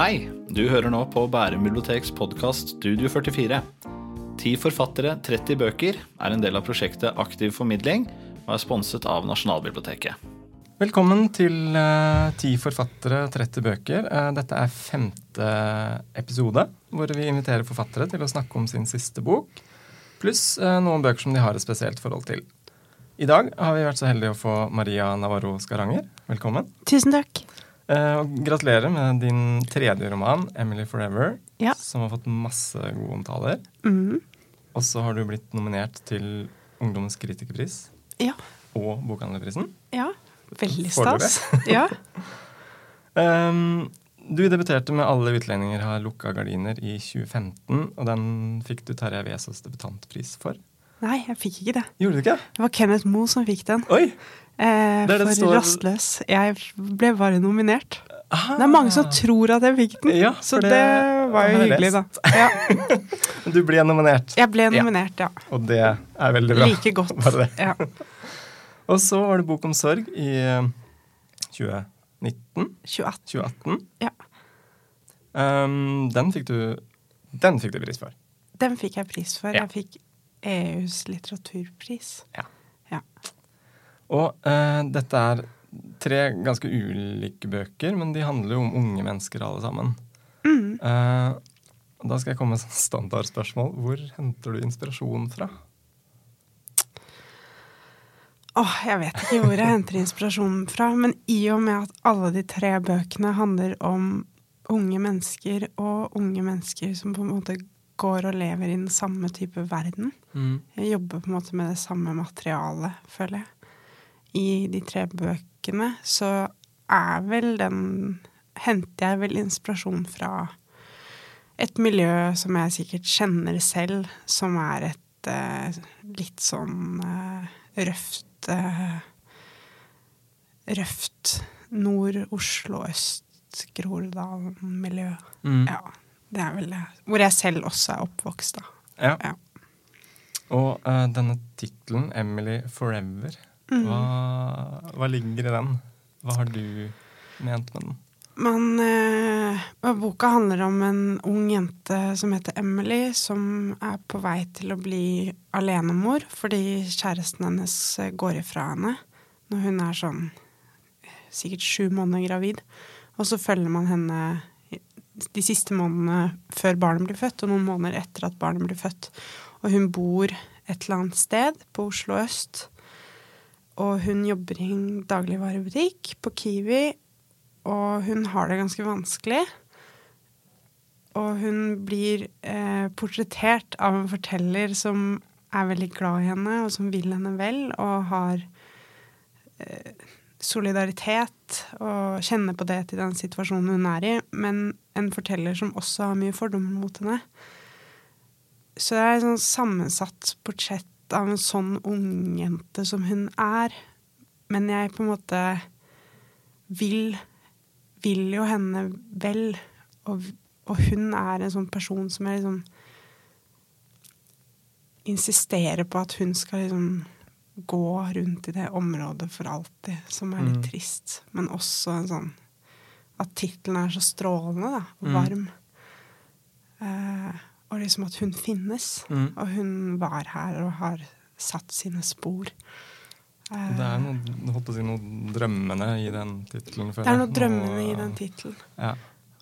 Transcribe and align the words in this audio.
Hei! 0.00 0.30
Du 0.48 0.62
hører 0.64 0.88
nå 0.88 1.02
på 1.12 1.26
Bærum 1.28 1.66
biblioteks 1.66 2.08
podkast 2.16 2.70
Studio 2.78 3.10
44. 3.12 3.58
Ti 4.40 4.52
forfattere, 4.56 5.10
30 5.20 5.58
bøker 5.60 5.98
er 6.00 6.32
en 6.32 6.40
del 6.40 6.56
av 6.56 6.64
prosjektet 6.64 7.18
Aktiv 7.20 7.52
formidling 7.52 8.06
og 8.46 8.54
er 8.54 8.62
sponset 8.62 9.04
av 9.04 9.28
Nasjonalbiblioteket. 9.28 10.24
Velkommen 10.80 11.26
til 11.36 11.76
uh, 11.76 12.32
Ti 12.40 12.54
forfattere, 12.62 13.26
30 13.28 13.66
bøker. 13.68 14.08
Uh, 14.08 14.30
dette 14.40 14.56
er 14.56 14.72
femte 14.72 15.52
episode, 16.16 16.64
hvor 16.96 17.12
vi 17.20 17.28
inviterer 17.28 17.68
forfattere 17.68 18.08
til 18.08 18.24
å 18.24 18.32
snakke 18.32 18.56
om 18.56 18.72
sin 18.72 18.88
siste 18.88 19.20
bok, 19.20 19.60
pluss 20.24 20.54
uh, 20.64 20.78
noen 20.80 21.04
bøker 21.04 21.28
som 21.28 21.36
de 21.36 21.44
har 21.44 21.52
et 21.52 21.68
spesielt 21.68 22.00
forhold 22.00 22.24
til. 22.32 22.40
I 23.20 23.28
dag 23.28 23.52
har 23.52 23.76
vi 23.76 23.84
vært 23.84 24.00
så 24.00 24.08
heldige 24.08 24.32
å 24.32 24.44
få 24.48 24.60
Maria 24.72 25.12
Navarro 25.20 25.58
Skaranger. 25.60 26.08
Velkommen. 26.32 26.72
Tusen 26.88 27.20
takk. 27.20 27.44
Uh, 27.90 28.20
og 28.22 28.34
gratulerer 28.46 28.86
med 28.94 29.18
din 29.24 29.60
tredje 29.66 30.10
roman, 30.12 30.44
'Emily 30.54 30.84
Forever', 30.86 31.38
Ja. 31.58 31.72
som 31.74 32.02
har 32.02 32.10
fått 32.10 32.26
masse 32.26 32.78
gode 32.78 33.12
omtaler. 33.18 33.58
Mm. 33.84 34.20
Og 34.76 34.82
så 34.82 35.02
har 35.02 35.14
du 35.14 35.24
blitt 35.26 35.52
nominert 35.52 35.98
til 36.06 36.48
Ungdommens 36.80 37.16
kritikerpris 37.18 37.88
Ja. 38.20 38.32
og 38.76 39.02
Bokhandlerprisen. 39.06 39.72
ja. 39.92 40.12
Veldig 40.58 40.90
stas. 40.90 41.40
Ja. 41.66 41.88
Um, 43.16 43.90
du 44.30 44.48
debuterte 44.48 44.92
med 44.94 45.04
'Alle 45.04 45.32
utlendinger 45.38 45.80
har 45.82 45.98
lukka 46.00 46.32
gardiner' 46.32 46.78
i 46.78 46.98
2015, 46.98 47.92
og 47.96 48.06
den 48.06 48.62
fikk 48.62 48.84
du 48.84 48.94
Terje 48.94 49.24
Vesaas 49.26 49.60
debutantpris 49.62 50.36
for. 50.38 50.54
Nei, 51.02 51.24
jeg 51.26 51.36
fikk 51.40 51.62
ikke 51.62 51.72
det. 51.80 51.84
Gjorde 51.98 52.12
du 52.12 52.18
ikke? 52.30 52.38
Det 52.54 52.58
var 52.62 52.68
Kenneth 52.68 53.06
Moe 53.06 53.26
som 53.26 53.44
fikk 53.46 53.64
den. 53.64 53.82
Oi! 53.90 54.12
Eh, 54.60 55.06
for 55.08 55.30
står- 55.32 55.54
Rastløs. 55.56 56.06
Jeg 56.28 56.56
ble 56.76 57.14
bare 57.16 57.38
nominert. 57.40 58.00
Ah, 58.30 58.56
Det 58.58 58.62
er 58.62 58.70
mange 58.70 58.92
som 58.94 59.06
tror 59.10 59.50
at 59.56 59.64
jeg 59.66 59.74
fikk 59.78 59.94
den, 60.04 60.12
Ja, 60.20 60.30
så 60.44 60.60
det, 60.62 60.70
det 60.70 61.30
var 61.32 61.48
jo 61.50 61.56
hyggelig, 61.64 61.88
lest. 61.90 62.18
da. 62.22 62.30
Ja, 62.30 62.98
Du 63.56 63.62
ble 63.66 63.82
nominert, 63.82 64.36
jeg 64.38 64.50
ble 64.52 64.68
nominert, 64.70 65.18
ja. 65.18 65.30
og 65.50 65.64
det 65.66 65.80
er 65.82 66.36
veldig 66.36 66.54
bra. 66.60 66.68
Like 66.70 66.92
godt. 66.94 67.16
Bare 67.24 67.46
det. 67.46 67.48
Ja. 67.58 67.74
Og 68.86 69.00
så 69.02 69.18
var 69.24 69.40
det 69.42 69.46
Bok 69.48 69.64
om 69.66 69.74
sorg 69.74 70.06
i 70.14 70.28
eh, 70.36 70.68
2019. 71.56 72.70
2018. 72.86 73.26
2018. 73.26 73.80
Ja. 74.04 74.12
Um, 75.34 76.08
den 76.10 76.32
fikk 76.34 76.46
du 76.48 76.56
Den 77.30 77.60
fikk 77.62 77.72
du 77.72 77.80
pris 77.82 77.98
for. 78.02 78.14
Den 78.58 78.74
fikk 78.78 78.96
jeg 78.98 79.06
pris 79.10 79.36
for. 79.38 79.54
Ja. 79.54 79.64
Jeg 79.66 79.70
fikk 79.74 79.98
EUs 80.42 81.04
litteraturpris. 81.10 82.14
Ja. 82.36 82.46
Ja. 82.90 83.00
Og 84.10 84.46
eh, 84.46 84.82
dette 84.90 85.22
er 85.32 85.44
tre 86.02 86.20
ganske 86.42 86.66
ulike 86.66 87.50
bøker, 87.50 87.94
men 87.96 88.12
de 88.14 88.26
handler 88.26 88.56
jo 88.56 88.64
om 88.64 88.76
unge 88.80 89.06
mennesker 89.06 89.44
alle 89.46 89.62
sammen. 89.62 89.94
Mm. 90.46 90.78
Eh, 90.82 91.32
da 92.00 92.18
skal 92.18 92.32
jeg 92.32 92.38
komme 92.40 92.56
med 92.56 92.64
et 92.64 92.78
standardspørsmål. 92.80 93.74
Hvor 93.84 94.06
henter 94.16 94.56
du 94.56 94.64
inspirasjon 94.64 95.28
fra? 95.32 95.50
Åh, 98.58 98.78
jeg 98.88 98.98
vet 98.98 99.20
ikke 99.22 99.44
hvor 99.44 99.54
jeg 99.54 99.70
henter 99.70 100.00
inspirasjonen 100.00 100.64
fra, 100.70 100.88
men 100.98 101.14
i 101.30 101.38
og 101.54 101.60
med 101.62 101.84
at 101.84 102.00
alle 102.10 102.32
de 102.34 102.42
tre 102.50 102.72
bøkene 102.82 103.34
handler 103.36 103.76
om 103.84 104.24
unge 104.70 104.98
mennesker, 105.02 105.68
og 105.82 106.16
unge 106.18 106.42
mennesker 106.46 106.94
som 106.98 107.14
på 107.14 107.22
en 107.22 107.32
måte 107.36 107.56
går 108.00 108.30
og 108.30 108.36
lever 108.40 108.70
i 108.70 108.78
den 108.78 108.88
samme 108.88 109.28
type 109.34 109.60
verden 109.68 110.12
Jeg 110.32 110.92
jobber 110.92 111.20
på 111.20 111.28
en 111.28 111.34
måte 111.36 111.56
med 111.58 111.72
det 111.72 111.80
samme 111.80 112.14
materialet, 112.16 112.98
føler 113.10 113.42
jeg. 113.42 113.48
I 114.36 114.68
de 114.70 114.80
tre 114.86 115.06
bøkene 115.10 115.96
så 116.06 116.48
er 116.90 117.22
vel 117.26 117.58
den 117.60 118.20
Henter 118.60 119.06
jeg 119.06 119.20
vel 119.22 119.36
inspirasjon 119.40 120.06
fra 120.10 120.30
et 121.60 121.78
miljø 121.80 122.34
som 122.36 122.56
jeg 122.58 122.72
sikkert 122.74 123.06
kjenner 123.08 123.58
selv, 123.64 124.06
som 124.28 124.56
er 124.60 124.80
et 124.90 125.28
uh, 125.30 125.68
litt 126.18 126.40
sånn 126.44 127.00
uh, 127.04 127.44
røft 127.78 128.48
uh, 128.52 128.98
Røft 130.70 131.42
nord-Oslo, 131.74 132.84
øst-Groruddalen-miljø. 132.86 135.10
Mm. 135.42 135.66
Ja, 135.66 135.80
det 136.30 136.40
er 136.44 136.52
vel 136.54 136.70
det. 136.70 136.86
Hvor 137.08 137.18
jeg 137.24 137.32
selv 137.34 137.66
også 137.66 137.92
er 137.96 138.00
oppvokst, 138.04 138.54
da. 138.60 138.64
Ja. 139.00 139.14
Ja. 139.24 139.32
Og 140.54 140.70
denne 141.16 141.34
tittelen, 141.58 142.06
'Emily 142.12 142.56
Forever'. 142.70 143.49
Hva, 143.70 144.02
hva 144.96 145.08
ligger 145.10 145.46
i 145.46 145.56
den? 145.56 145.74
Hva 146.26 146.38
har 146.40 146.52
du 146.52 146.62
ment 147.46 147.74
med 147.74 147.84
den? 147.84 147.98
Man, 148.40 148.80
eh, 148.80 149.94
boka 150.00 150.30
handler 150.32 150.62
om 150.64 150.82
en 150.82 151.00
ung 151.28 151.50
jente 151.50 152.16
som 152.16 152.32
heter 152.32 152.56
Emily, 152.56 153.12
som 153.14 153.74
er 153.82 153.98
på 154.08 154.20
vei 154.22 154.46
til 154.56 154.72
å 154.72 154.78
bli 154.80 155.32
alenemor 155.56 156.24
fordi 156.30 156.80
kjæresten 156.88 157.50
hennes 157.50 157.74
eh, 158.00 158.14
går 158.16 158.40
ifra 158.40 158.70
henne 158.72 158.94
når 159.50 159.66
hun 159.66 159.82
er 159.84 159.98
sånn 159.98 160.22
sikkert 161.30 161.66
sju 161.66 161.90
måneder 161.92 162.28
gravid. 162.28 162.62
Og 163.18 163.28
så 163.28 163.38
følger 163.38 163.70
man 163.72 163.90
henne 163.90 164.20
de 165.20 165.42
siste 165.44 165.76
månedene 165.76 166.38
før 166.54 166.78
barnet 166.80 167.10
blir 167.10 167.18
født, 167.20 167.44
og 167.44 167.52
noen 167.52 167.66
måneder 167.66 168.00
etter 168.00 168.30
at 168.30 168.38
barnet 168.40 168.64
blir 168.64 168.78
født. 168.78 169.10
Og 169.60 169.74
hun 169.74 169.90
bor 169.92 170.30
et 170.30 170.86
eller 170.86 170.96
annet 170.96 171.18
sted 171.20 171.58
på 171.76 171.90
Oslo 171.90 172.16
øst. 172.22 172.68
Og 173.80 174.02
hun 174.04 174.26
jobber 174.28 174.60
i 174.60 174.68
en 174.74 175.02
dagligvarebutikk 175.08 176.14
på 176.20 176.32
Kiwi, 176.36 176.84
og 177.70 178.04
hun 178.06 178.26
har 178.32 178.50
det 178.50 178.60
ganske 178.60 178.84
vanskelig. 178.84 179.40
Og 181.18 181.40
hun 181.40 181.58
blir 181.88 182.28
eh, 182.46 182.86
portrettert 182.96 183.76
av 183.82 183.96
en 183.98 184.10
forteller 184.10 184.74
som 184.78 185.18
er 185.56 185.70
veldig 185.72 185.90
glad 185.96 186.22
i 186.22 186.30
henne, 186.30 186.60
og 186.64 186.72
som 186.74 186.92
vil 186.92 187.10
henne 187.10 187.34
vel, 187.40 187.64
og 187.80 188.10
har 188.12 188.44
eh, 189.64 190.04
solidaritet, 190.40 191.64
og 191.82 192.22
kjenner 192.24 192.56
på 192.56 192.66
det 192.68 192.82
til 192.90 193.02
den 193.02 193.16
situasjonen 193.18 193.74
hun 193.74 193.88
er 193.90 194.06
i, 194.06 194.14
men 194.32 194.62
en 194.98 195.10
forteller 195.12 195.56
som 195.58 195.74
også 195.78 196.12
har 196.12 196.20
mye 196.20 196.36
fordommer 196.36 196.84
mot 196.84 197.02
henne. 197.02 197.18
Så 198.80 198.96
det 198.96 199.02
er 199.02 199.18
et 199.18 199.26
sånn 199.26 199.42
sammensatt 199.44 200.34
portrett 200.46 200.89
av 201.16 201.28
en 201.28 201.38
sånn 201.40 201.76
ungjente 201.84 202.84
som 202.86 203.02
hun 203.08 203.28
er. 203.38 203.72
Men 204.48 204.68
jeg 204.68 204.92
på 204.96 205.02
en 205.04 205.10
måte 205.12 205.42
vil, 206.68 207.16
vil 208.02 208.32
jo 208.34 208.44
henne 208.44 208.86
vel. 209.12 209.56
Og, 210.10 210.22
og 210.66 210.76
hun 210.90 211.12
er 211.14 211.40
en 211.46 211.50
sånn 211.50 211.70
person 211.70 212.08
som 212.10 212.26
jeg 212.26 212.40
liksom 212.40 212.62
insisterer 215.10 215.84
på 215.88 215.98
at 216.02 216.12
hun 216.20 216.34
skal 216.36 216.64
liksom 216.66 216.90
gå 217.66 217.86
rundt 218.14 218.48
i 218.48 218.52
det 218.56 218.68
området 218.76 219.28
for 219.32 219.48
alltid, 219.50 219.96
som 220.08 220.32
er 220.34 220.44
litt 220.46 220.60
Mm. 220.60 220.62
trist. 220.70 221.22
Men 221.32 221.48
også 221.48 221.90
en 221.98 222.08
sånn 222.08 222.30
At 223.20 223.34
tittelen 223.34 223.76
er 223.76 223.90
så 223.90 224.00
strålende 224.00 224.70
da, 224.70 224.86
og 225.02 225.08
Mm. 225.08 225.12
varm. 225.12 225.48
Eh, 226.80 227.34
og 227.70 227.80
liksom 227.80 228.06
at 228.06 228.16
hun 228.20 228.32
finnes. 228.34 228.88
Mm. 229.10 229.26
Og 229.36 229.52
hun 229.54 229.72
var 230.02 230.30
her 230.34 230.62
og 230.64 230.72
har 230.80 231.04
satt 231.40 231.72
sine 231.72 232.02
spor. 232.06 232.50
Eh, 233.50 233.70
Det 233.76 233.86
er 233.86 234.02
noe, 234.02 234.64
si, 234.74 234.82
noe 234.86 235.32
drømmende 235.34 235.90
i 236.02 236.10
den 236.14 236.40
tittelen. 236.50 236.92
det 236.94 237.06
er 237.06 237.20
noe 237.20 237.30
drømmende 237.30 237.86
i 237.86 237.94
den 237.98 238.14
tittelen. 238.18 238.56
Ja. 238.78 238.94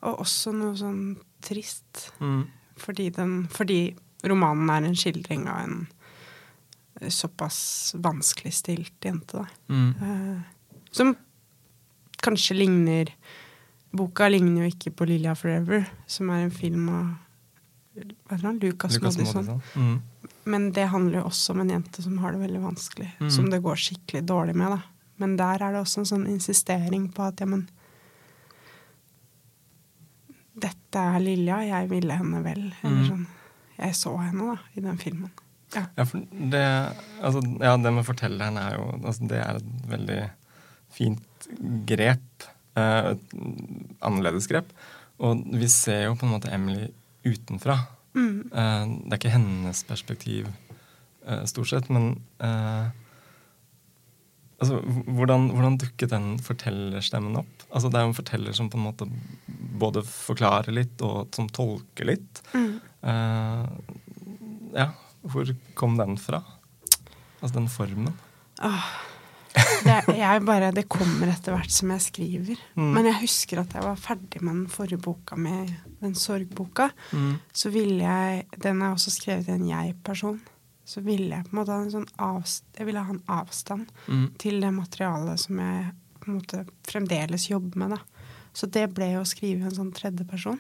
Og 0.03 0.23
også 0.27 0.53
noe 0.55 0.77
sånn 0.79 1.17
trist. 1.45 2.11
Mm. 2.21 2.45
Fordi, 2.79 3.09
den, 3.11 3.39
fordi 3.51 3.97
romanen 4.29 4.71
er 4.71 4.87
en 4.87 4.99
skildring 4.99 5.49
av 5.51 5.65
en 5.65 7.11
såpass 7.11 7.95
vanskeligstilt 7.99 9.05
jente. 9.05 9.43
Da. 9.43 9.47
Mm. 9.71 9.91
Uh, 10.03 10.85
som 10.91 11.17
kanskje 12.23 12.57
ligner 12.59 13.13
Boka 13.95 14.27
ligner 14.29 14.67
jo 14.67 14.69
ikke 14.69 14.91
på 14.93 15.07
'Lilja 15.09 15.33
Forever', 15.33 15.87
som 16.07 16.29
er 16.31 16.45
en 16.45 16.51
film 16.51 16.89
av 16.93 17.07
han? 18.31 18.59
Lucas, 18.63 18.95
Lucas 18.99 19.17
Moodysson. 19.19 19.63
Mm. 19.75 19.97
Men 20.45 20.71
det 20.73 20.87
handler 20.93 21.21
jo 21.21 21.25
også 21.31 21.53
om 21.55 21.61
en 21.65 21.71
jente 21.71 22.03
som 22.03 22.19
har 22.23 22.33
det 22.33 22.41
veldig 22.41 22.61
vanskelig. 22.63 23.09
Mm. 23.21 23.31
Som 23.31 23.51
det 23.51 23.63
går 23.63 23.77
skikkelig 23.77 24.23
dårlig 24.27 24.55
med. 24.57 24.71
da. 24.77 24.81
Men 25.17 25.37
der 25.37 25.63
er 25.63 25.73
det 25.75 25.81
også 25.83 26.01
en 26.05 26.11
sånn 26.13 26.27
insistering 26.31 27.09
på 27.13 27.23
at 27.29 27.41
ja, 27.41 27.47
men 27.47 27.67
Dette 30.59 30.99
er 31.15 31.21
Lilja, 31.23 31.59
jeg 31.69 31.89
ville 31.93 32.17
henne 32.19 32.41
vel. 32.43 32.65
Eller 32.83 32.97
Mm. 33.03 33.09
sånn. 33.09 33.27
Jeg 33.79 33.95
så 33.95 34.17
henne 34.19 34.47
da, 34.55 34.57
i 34.75 34.81
den 34.83 34.99
filmen. 34.99 35.31
Ja. 35.75 35.85
Ja, 35.97 36.05
for 36.05 36.19
det, 36.51 36.65
altså, 37.23 37.43
ja, 37.61 37.77
det 37.77 37.93
med 37.93 38.05
fortelleren 38.07 38.57
er 38.57 38.75
jo 38.79 38.87
altså, 39.05 39.29
Det 39.29 39.37
er 39.39 39.57
et 39.57 39.89
veldig 39.91 40.31
fint 40.91 41.49
grep. 41.87 42.43
Eh, 42.75 43.11
et 43.13 43.21
annerledes 44.03 44.49
grep. 44.49 44.67
Og 45.21 45.45
vi 45.53 45.69
ser 45.69 46.05
jo 46.07 46.15
på 46.15 46.25
en 46.27 46.33
måte 46.33 46.51
Emily 46.53 46.89
utenfra. 47.29 47.79
Mm. 48.17 48.49
Eh, 48.53 48.87
det 49.05 49.13
er 49.13 49.21
ikke 49.21 49.35
hennes 49.35 49.83
perspektiv, 49.89 50.49
eh, 51.27 51.45
stort 51.51 51.71
sett, 51.71 51.91
men 51.93 52.11
eh, 52.43 52.89
altså, 54.59 54.81
hvordan, 55.07 55.51
hvordan 55.55 55.79
dukket 55.81 56.15
den 56.15 56.31
fortellerstemmen 56.45 57.41
opp? 57.43 57.67
Altså, 57.69 57.91
det 57.91 58.01
er 58.01 58.07
jo 58.07 58.13
en 58.13 58.21
forteller 58.21 58.57
som 58.57 58.71
på 58.73 58.81
en 58.81 58.87
måte 58.89 59.09
både 59.79 60.03
forklarer 60.07 60.75
litt 60.75 61.05
og 61.07 61.29
som 61.37 61.51
tolker 61.53 62.09
litt. 62.13 62.43
Mm. 62.55 62.79
Eh, 63.13 63.67
ja, 64.79 64.91
hvor 65.29 65.53
kom 65.79 65.99
den 66.01 66.19
fra? 66.21 66.43
Altså 67.39 67.55
den 67.61 67.69
formen. 67.71 68.17
Åh. 68.67 68.89
Det, 69.59 69.95
jeg 70.19 70.43
bare, 70.47 70.71
det 70.75 70.85
kommer 70.91 71.31
etter 71.33 71.55
hvert 71.55 71.73
som 71.73 71.91
jeg 71.95 72.05
skriver. 72.05 72.61
Mm. 72.79 72.91
Men 72.97 73.09
jeg 73.09 73.21
husker 73.23 73.63
at 73.63 73.75
jeg 73.75 73.85
var 73.85 74.01
ferdig 74.01 74.43
med 74.43 74.53
den 74.55 74.67
forrige 74.71 75.01
boka, 75.03 75.39
med 75.39 75.73
den 76.01 76.15
sorgboka. 76.15 76.91
Mm. 77.13 77.39
Så 77.53 77.71
ville 77.75 77.99
jeg 78.05 78.47
Den 78.63 78.83
er 78.83 78.95
også 78.95 79.11
skrevet 79.11 79.49
i 79.49 79.53
en 79.57 79.67
jeg-person. 79.69 80.41
Så 80.89 81.03
ville 81.05 81.29
jeg 81.37 81.45
på 81.45 81.53
en 81.53 81.59
måte 81.61 81.73
ha 81.75 81.83
en 81.83 81.91
sånn 81.93 82.09
avstand, 82.19 82.65
Jeg 82.79 82.87
ville 82.87 83.03
ha 83.05 83.13
en 83.13 83.23
avstand 83.29 83.87
Mm. 84.09 84.31
til 84.39 84.61
det 84.61 84.73
materialet 84.73 85.39
som 85.41 85.59
jeg 85.59 85.93
på 86.21 86.29
en 86.29 86.39
måte 86.41 86.67
fremdeles 86.87 87.49
jobber 87.51 87.77
med. 87.77 87.91
da. 87.91 87.99
Så 88.55 88.67
det 88.71 88.95
ble 88.95 89.13
jo 89.13 89.21
å 89.21 89.27
skrive 89.27 89.65
en 89.65 89.71
sånn 89.75 89.93
tredjeperson. 89.93 90.59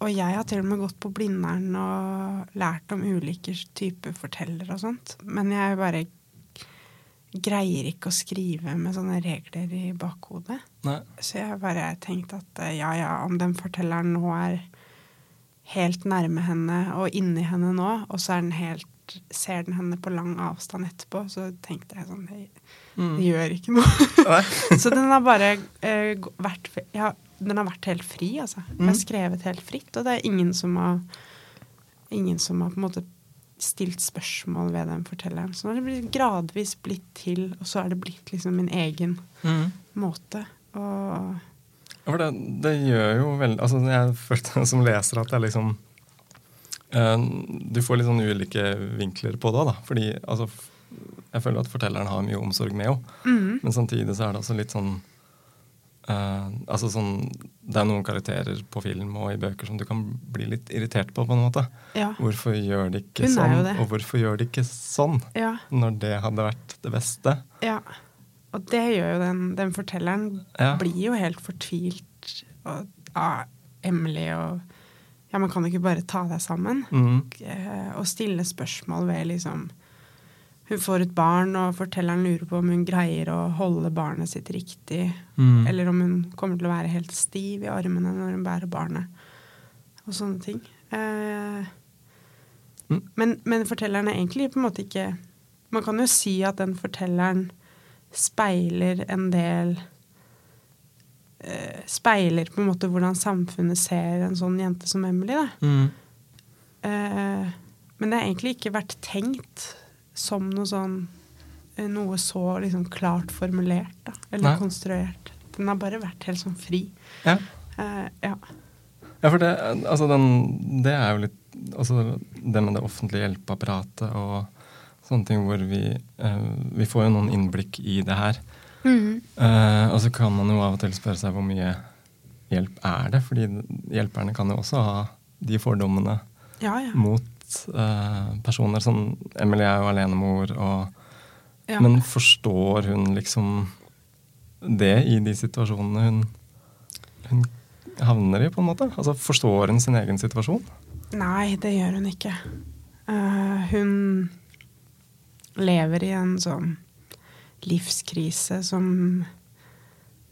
Og 0.00 0.12
jeg 0.14 0.34
har 0.36 0.44
til 0.44 0.60
og 0.60 0.64
med 0.66 0.78
gått 0.78 1.00
på 1.00 1.10
Blindern 1.12 1.74
og 1.74 2.46
lært 2.54 2.92
om 2.94 3.02
ulike 3.02 3.50
typer 3.74 4.12
fortellere 4.14 4.70
og 4.76 4.78
sånt. 4.84 5.16
Men 5.24 5.50
jeg 5.50 5.76
bare 5.76 6.04
greier 7.34 7.88
ikke 7.90 8.08
å 8.08 8.14
skrive 8.14 8.76
med 8.78 8.94
sånne 8.94 9.18
regler 9.24 9.72
i 9.74 9.92
bakhodet. 9.98 10.60
Nei. 10.88 10.98
Så 11.20 11.38
jeg 11.40 11.60
bare 11.62 11.88
tenkte 12.04 12.40
at 12.42 12.62
eh, 12.64 12.74
ja 12.80 12.92
ja, 12.98 13.12
om 13.26 13.38
den 13.40 13.54
fortelleren 13.58 14.14
nå 14.16 14.32
er 14.36 14.60
helt 15.74 16.04
nærme 16.08 16.40
henne 16.46 16.78
og 16.96 17.12
inni 17.16 17.42
henne 17.44 17.74
nå, 17.76 17.90
og 18.08 18.20
så 18.22 18.38
er 18.38 18.46
den 18.46 18.54
helt 18.56 18.86
ser 19.32 19.62
den 19.64 19.72
henne 19.78 19.96
på 20.04 20.10
lang 20.12 20.34
avstand 20.44 20.84
etterpå, 20.84 21.22
så 21.32 21.46
tenkte 21.64 21.96
jeg 21.96 22.08
sånn 22.10 22.26
Det 22.28 22.48
Mm. 22.98 23.12
det 23.16 23.24
gjør 23.28 23.52
ikke 23.54 23.72
noe. 23.76 24.38
Så 24.82 24.90
den 24.90 25.06
har 25.06 25.20
bare 25.22 25.52
uh, 25.56 26.26
vært 26.42 26.66
ja, 26.92 27.12
Den 27.38 27.56
har 27.60 27.68
vært 27.68 27.86
helt 27.86 28.02
fri, 28.02 28.32
altså. 28.42 28.58
Jeg 28.72 28.80
har 28.80 28.90
Mm. 28.90 28.98
skrevet 28.98 29.44
helt 29.46 29.60
fritt, 29.62 29.92
og 29.96 30.04
det 30.04 30.16
er 30.16 30.26
ingen 30.26 30.50
som 30.52 30.74
har 30.76 30.98
Ingen 32.10 32.38
som 32.42 32.60
har 32.64 32.70
på 32.74 32.80
en 32.80 32.86
måte 32.88 33.04
stilt 33.60 34.00
spørsmål 34.00 34.70
ved 34.72 34.88
den 34.88 35.04
fortelleren. 35.04 35.52
Så 35.54 35.66
nå 35.68 35.74
har 35.74 35.80
det 35.80 35.84
blitt 35.86 36.12
gradvis 36.14 36.74
blitt 36.82 37.06
til, 37.14 37.52
og 37.60 37.66
så 37.66 37.84
er 37.84 37.88
det 37.92 38.00
blitt 38.00 38.32
liksom 38.32 38.56
min 38.56 38.68
egen 38.68 39.18
Mm. 39.44 39.70
måte. 39.96 40.44
Og 40.76 41.36
For 42.08 42.18
det, 42.20 42.28
det 42.64 42.74
gjør 42.88 43.12
jo 43.22 43.28
veldig 43.40 43.60
Altså, 43.64 43.80
jeg 43.88 44.14
følte 44.20 44.64
som 44.72 44.84
leser 44.86 45.20
at 45.22 45.30
det 45.32 45.38
er 45.38 45.44
liksom 45.46 45.70
eh, 46.92 47.18
Du 47.74 47.80
får 47.84 48.00
litt 48.00 48.08
sånn 48.10 48.24
ulike 48.24 48.64
vinkler 49.00 49.36
på 49.40 49.52
det 49.56 49.66
da. 49.70 49.76
Fordi 49.88 50.08
altså 50.22 50.48
Jeg 51.34 51.44
føler 51.44 51.60
at 51.64 51.70
fortelleren 51.72 52.08
har 52.08 52.24
mye 52.24 52.40
omsorg 52.40 52.72
med 52.76 52.90
henne. 52.90 53.20
mm, 53.24 53.60
Men 53.64 53.72
samtidig 53.76 54.16
så 54.16 54.28
er 54.28 54.32
det 54.36 54.42
også 54.44 54.56
litt 54.58 54.72
sånn 54.74 54.94
eh, 56.08 56.48
Altså 56.72 56.88
sånn 56.92 57.14
Det 57.68 57.76
er 57.82 57.88
noen 57.90 58.04
karakterer 58.06 58.60
på 58.72 58.80
film 58.84 59.12
og 59.20 59.32
i 59.34 59.40
bøker 59.40 59.68
som 59.68 59.76
du 59.80 59.84
kan 59.88 60.04
bli 60.32 60.46
litt 60.54 60.72
irritert 60.72 61.12
på, 61.16 61.26
på 61.28 61.36
en 61.36 61.44
måte. 61.48 61.66
ja. 61.98 62.14
Hvorfor 62.18 62.56
gjør 62.56 62.92
de 62.94 63.02
ikke 63.04 63.28
sånn? 63.28 63.58
Og 63.76 63.88
hvorfor 63.92 64.20
gjør 64.22 64.38
de 64.40 64.48
ikke 64.48 64.64
sånn? 64.68 65.18
Ja. 65.36 65.56
Når 65.72 65.98
det 66.04 66.14
hadde 66.24 66.46
vært 66.48 66.78
det 66.84 66.92
beste. 66.94 67.34
Ja. 67.64 67.80
Og 68.56 68.64
det 68.72 68.80
gjør 68.96 69.12
jo 69.14 69.18
den, 69.20 69.40
den 69.58 69.72
fortelleren 69.76 70.28
Ja. 70.58 70.76
blir 70.80 70.96
jo 70.96 71.12
helt 71.12 71.40
fortvilt 71.40 72.44
og, 72.64 72.86
av 73.16 73.44
Emily 73.84 74.28
og 74.34 74.60
Ja, 75.30 75.36
man 75.38 75.50
kan 75.50 75.62
jo 75.62 75.68
ikke 75.68 75.82
bare 75.84 76.00
ta 76.08 76.22
deg 76.26 76.40
sammen 76.40 76.86
Mm. 76.90 77.18
og 77.98 78.06
stille 78.06 78.40
spørsmål 78.44 79.06
ved 79.06 79.26
liksom 79.26 79.70
Hun 80.70 80.78
får 80.78 81.00
et 81.02 81.14
barn, 81.14 81.54
og 81.56 81.74
fortelleren 81.76 82.22
lurer 82.24 82.44
på 82.46 82.58
om 82.58 82.68
hun 82.68 82.84
greier 82.84 83.26
å 83.32 83.50
holde 83.56 83.90
barnet 83.90 84.28
sitt 84.28 84.48
riktig, 84.52 85.14
Mm. 85.38 85.66
eller 85.66 85.88
om 85.88 86.00
hun 86.00 86.32
kommer 86.36 86.58
til 86.58 86.66
å 86.66 86.70
være 86.76 86.88
helt 86.92 87.10
stiv 87.12 87.62
i 87.62 87.66
armene 87.72 88.12
når 88.12 88.32
hun 88.32 88.44
bærer 88.44 88.68
barnet, 88.68 89.06
og 90.06 90.12
sånne 90.12 90.40
ting. 90.42 90.60
Eh, 90.92 91.64
Mm. 92.90 93.02
men, 93.16 93.40
men 93.44 93.64
fortelleren 93.64 94.08
er 94.08 94.14
egentlig 94.14 94.50
på 94.52 94.56
en 94.56 94.70
måte 94.70 94.84
ikke 94.86 95.16
Man 95.70 95.82
kan 95.82 95.98
jo 95.98 96.06
si 96.06 96.42
at 96.42 96.56
den 96.56 96.74
fortelleren 96.74 97.50
speiler 98.14 99.04
en 99.08 99.28
del 99.32 99.74
eh, 101.38 101.80
Speiler 101.86 102.50
på 102.52 102.62
en 102.62 102.70
måte 102.70 102.90
hvordan 102.90 103.16
samfunnet 103.18 103.78
ser 103.78 104.26
en 104.26 104.36
sånn 104.38 104.58
jente 104.60 104.88
som 104.90 105.04
Emily. 105.08 105.36
Mm. 105.60 105.88
Eh, 106.88 107.48
men 107.98 108.10
det 108.10 108.20
har 108.20 108.26
egentlig 108.26 108.56
ikke 108.56 108.74
vært 108.78 108.96
tenkt 109.04 109.72
som 110.18 110.50
noe 110.50 110.66
sånn 110.68 111.00
eh, 111.76 111.88
Noe 111.90 112.18
så 112.20 112.58
liksom 112.62 112.86
klart 112.92 113.32
formulert, 113.34 113.96
da. 114.06 114.14
Eller 114.30 114.52
Nei. 114.52 114.58
konstruert. 114.60 115.32
Den 115.56 115.70
har 115.70 115.78
bare 115.80 116.00
vært 116.02 116.28
helt 116.28 116.40
sånn 116.40 116.58
fri. 116.58 116.86
Ja. 117.26 117.38
Eh, 117.78 118.06
ja. 118.22 118.36
Ja, 119.18 119.30
for 119.32 119.40
det, 119.42 119.50
altså 119.90 120.06
den, 120.10 120.24
det 120.84 120.94
er 120.94 121.14
jo 121.14 121.24
litt 121.24 121.36
altså 121.74 122.18
Det 122.38 122.60
med 122.62 122.76
det 122.76 122.84
offentlige 122.86 123.24
hjelpeapparatet 123.24 124.12
og 124.14 124.46
sånne 125.08 125.28
ting 125.28 125.44
hvor 125.48 125.60
vi 125.70 125.82
eh, 125.96 126.40
Vi 126.76 126.86
får 126.88 127.06
jo 127.06 127.14
noen 127.16 127.30
innblikk 127.34 127.80
i 127.80 128.00
det 128.06 128.16
her. 128.16 128.40
Eh, 128.88 129.86
og 129.92 129.98
så 130.00 130.10
kan 130.14 130.32
man 130.32 130.50
jo 130.52 130.60
av 130.62 130.76
og 130.76 130.82
til 130.82 130.94
spørre 130.96 131.18
seg 131.20 131.34
hvor 131.34 131.44
mye 131.44 131.72
hjelp 132.52 132.78
er 132.86 133.10
det? 133.12 133.22
Fordi 133.26 133.48
hjelperne 133.92 134.34
kan 134.36 134.52
jo 134.52 134.60
også 134.62 134.84
ha 134.84 135.00
de 135.38 135.58
fordommene 135.62 136.18
ja, 136.62 136.78
ja. 136.82 136.92
mot 136.96 137.58
eh, 137.74 138.30
personer. 138.46 138.84
Sånn 138.84 139.16
Emily 139.40 139.66
er 139.66 139.82
jo 139.82 139.90
alenemor, 139.92 140.54
og 140.56 140.98
ja. 141.68 141.82
Men 141.84 141.98
forstår 142.00 142.86
hun 142.88 143.10
liksom 143.12 143.66
det 144.80 145.02
i 145.04 145.18
de 145.20 145.34
situasjonene 145.36 146.04
hun, 146.06 146.22
hun 147.28 147.42
havner 148.00 148.46
i, 148.46 148.48
på 148.54 148.62
en 148.62 148.70
måte? 148.70 148.88
Altså 148.96 149.12
Forstår 149.12 149.68
hun 149.68 149.80
sin 149.84 149.98
egen 150.00 150.16
situasjon? 150.16 150.64
Nei, 151.12 151.58
det 151.60 151.74
gjør 151.74 151.98
hun 151.98 152.08
ikke. 152.08 152.32
Uh, 153.04 153.68
hun 153.68 153.92
lever 155.58 156.04
i 156.04 156.12
en 156.16 156.36
sånn 156.40 156.76
livskrise 157.66 158.62
som 158.62 159.24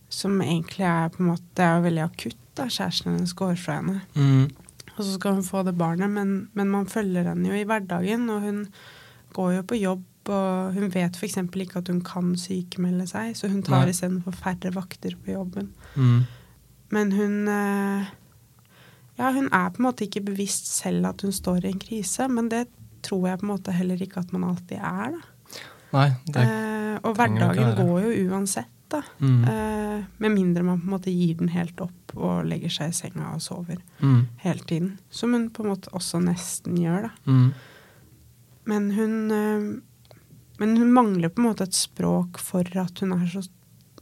Som 0.09 0.41
egentlig 0.41 0.87
er 0.87 1.09
på 1.11 1.23
en 1.23 1.33
måte 1.33 1.43
Det 1.55 1.65
er 1.65 1.77
jo 1.77 1.87
veldig 1.89 2.05
akutt. 2.05 2.43
da 2.57 2.69
Kjæresten 2.71 3.13
hennes 3.13 3.35
går 3.37 3.57
fra 3.61 3.81
henne. 3.81 4.01
Og 4.97 5.05
så 5.05 5.13
skal 5.19 5.35
hun 5.35 5.45
få 5.45 5.63
det 5.67 5.75
barnet, 5.77 6.09
men, 6.11 6.49
men 6.55 6.71
man 6.73 6.87
følger 6.89 7.27
henne 7.29 7.51
jo 7.51 7.55
i 7.59 7.67
hverdagen. 7.69 8.31
Og 8.33 8.41
hun 8.41 8.63
går 9.37 9.51
jo 9.59 9.63
på 9.69 9.77
jobb, 9.77 10.05
og 10.33 10.73
hun 10.73 10.89
vet 10.95 11.17
f.eks. 11.17 11.37
ikke 11.37 11.83
at 11.83 11.91
hun 11.93 12.01
kan 12.01 12.33
sykemelde 12.41 13.05
seg, 13.11 13.35
så 13.37 13.51
hun 13.53 13.63
tar 13.67 13.91
istedenfor 13.91 14.33
færre 14.33 14.73
vakter 14.73 15.19
på 15.21 15.35
jobben. 15.35 15.69
Mm. 15.97 16.23
Men 16.97 17.13
hun 17.13 17.49
eh, 17.49 18.15
Ja, 19.19 19.31
hun 19.33 19.49
er 19.53 19.71
på 19.73 19.81
en 19.81 19.87
måte 19.89 20.05
ikke 20.05 20.25
bevisst 20.27 20.67
selv 20.69 21.07
at 21.09 21.23
hun 21.25 21.33
står 21.33 21.65
i 21.65 21.75
en 21.75 21.79
krise, 21.81 22.29
men 22.29 22.51
det 22.53 22.67
tror 23.07 23.29
jeg 23.31 23.41
på 23.41 23.47
en 23.47 23.53
måte 23.55 23.75
heller 23.77 24.03
ikke 24.03 24.23
at 24.25 24.33
man 24.35 24.45
alltid 24.51 24.79
er, 24.83 25.17
da. 25.17 25.61
Nei, 25.97 26.09
det 26.27 26.47
Eh, 26.47 26.99
og 27.05 27.15
hverdagen 27.19 27.75
går 27.77 27.99
jo 28.07 28.31
uansett, 28.33 28.71
da. 28.91 29.03
mm. 29.21 29.45
Eh, 29.51 30.05
med 30.19 30.33
mindre 30.33 30.63
man 30.65 30.81
på 30.81 30.87
en 30.89 30.95
måte 30.97 31.13
gir 31.13 31.35
den 31.39 31.49
helt 31.53 31.79
opp 31.85 32.15
og 32.17 32.47
legger 32.49 32.73
seg 32.73 32.89
i 32.91 32.97
senga 32.97 33.35
og 33.35 33.41
sover 33.45 33.79
Mm. 34.01 34.27
hele 34.43 34.65
tiden. 34.67 34.99
Som 35.11 35.33
hun 35.37 35.51
på 35.51 35.63
en 35.65 35.71
måte 35.75 35.91
også 35.93 36.21
nesten 36.25 36.77
gjør, 36.81 37.03
da. 37.03 37.11
Mm. 37.27 37.53
Men 38.65 38.91
hun 38.97 39.31
eh, 39.31 39.83
Men 40.59 40.77
hun 40.79 40.93
mangler 40.93 41.29
på 41.29 41.43
en 41.43 41.51
måte 41.51 41.63
et 41.69 41.75
språk 41.77 42.39
for 42.41 42.65
at 42.81 42.99
hun 43.01 43.13
er 43.13 43.27
så 43.29 43.43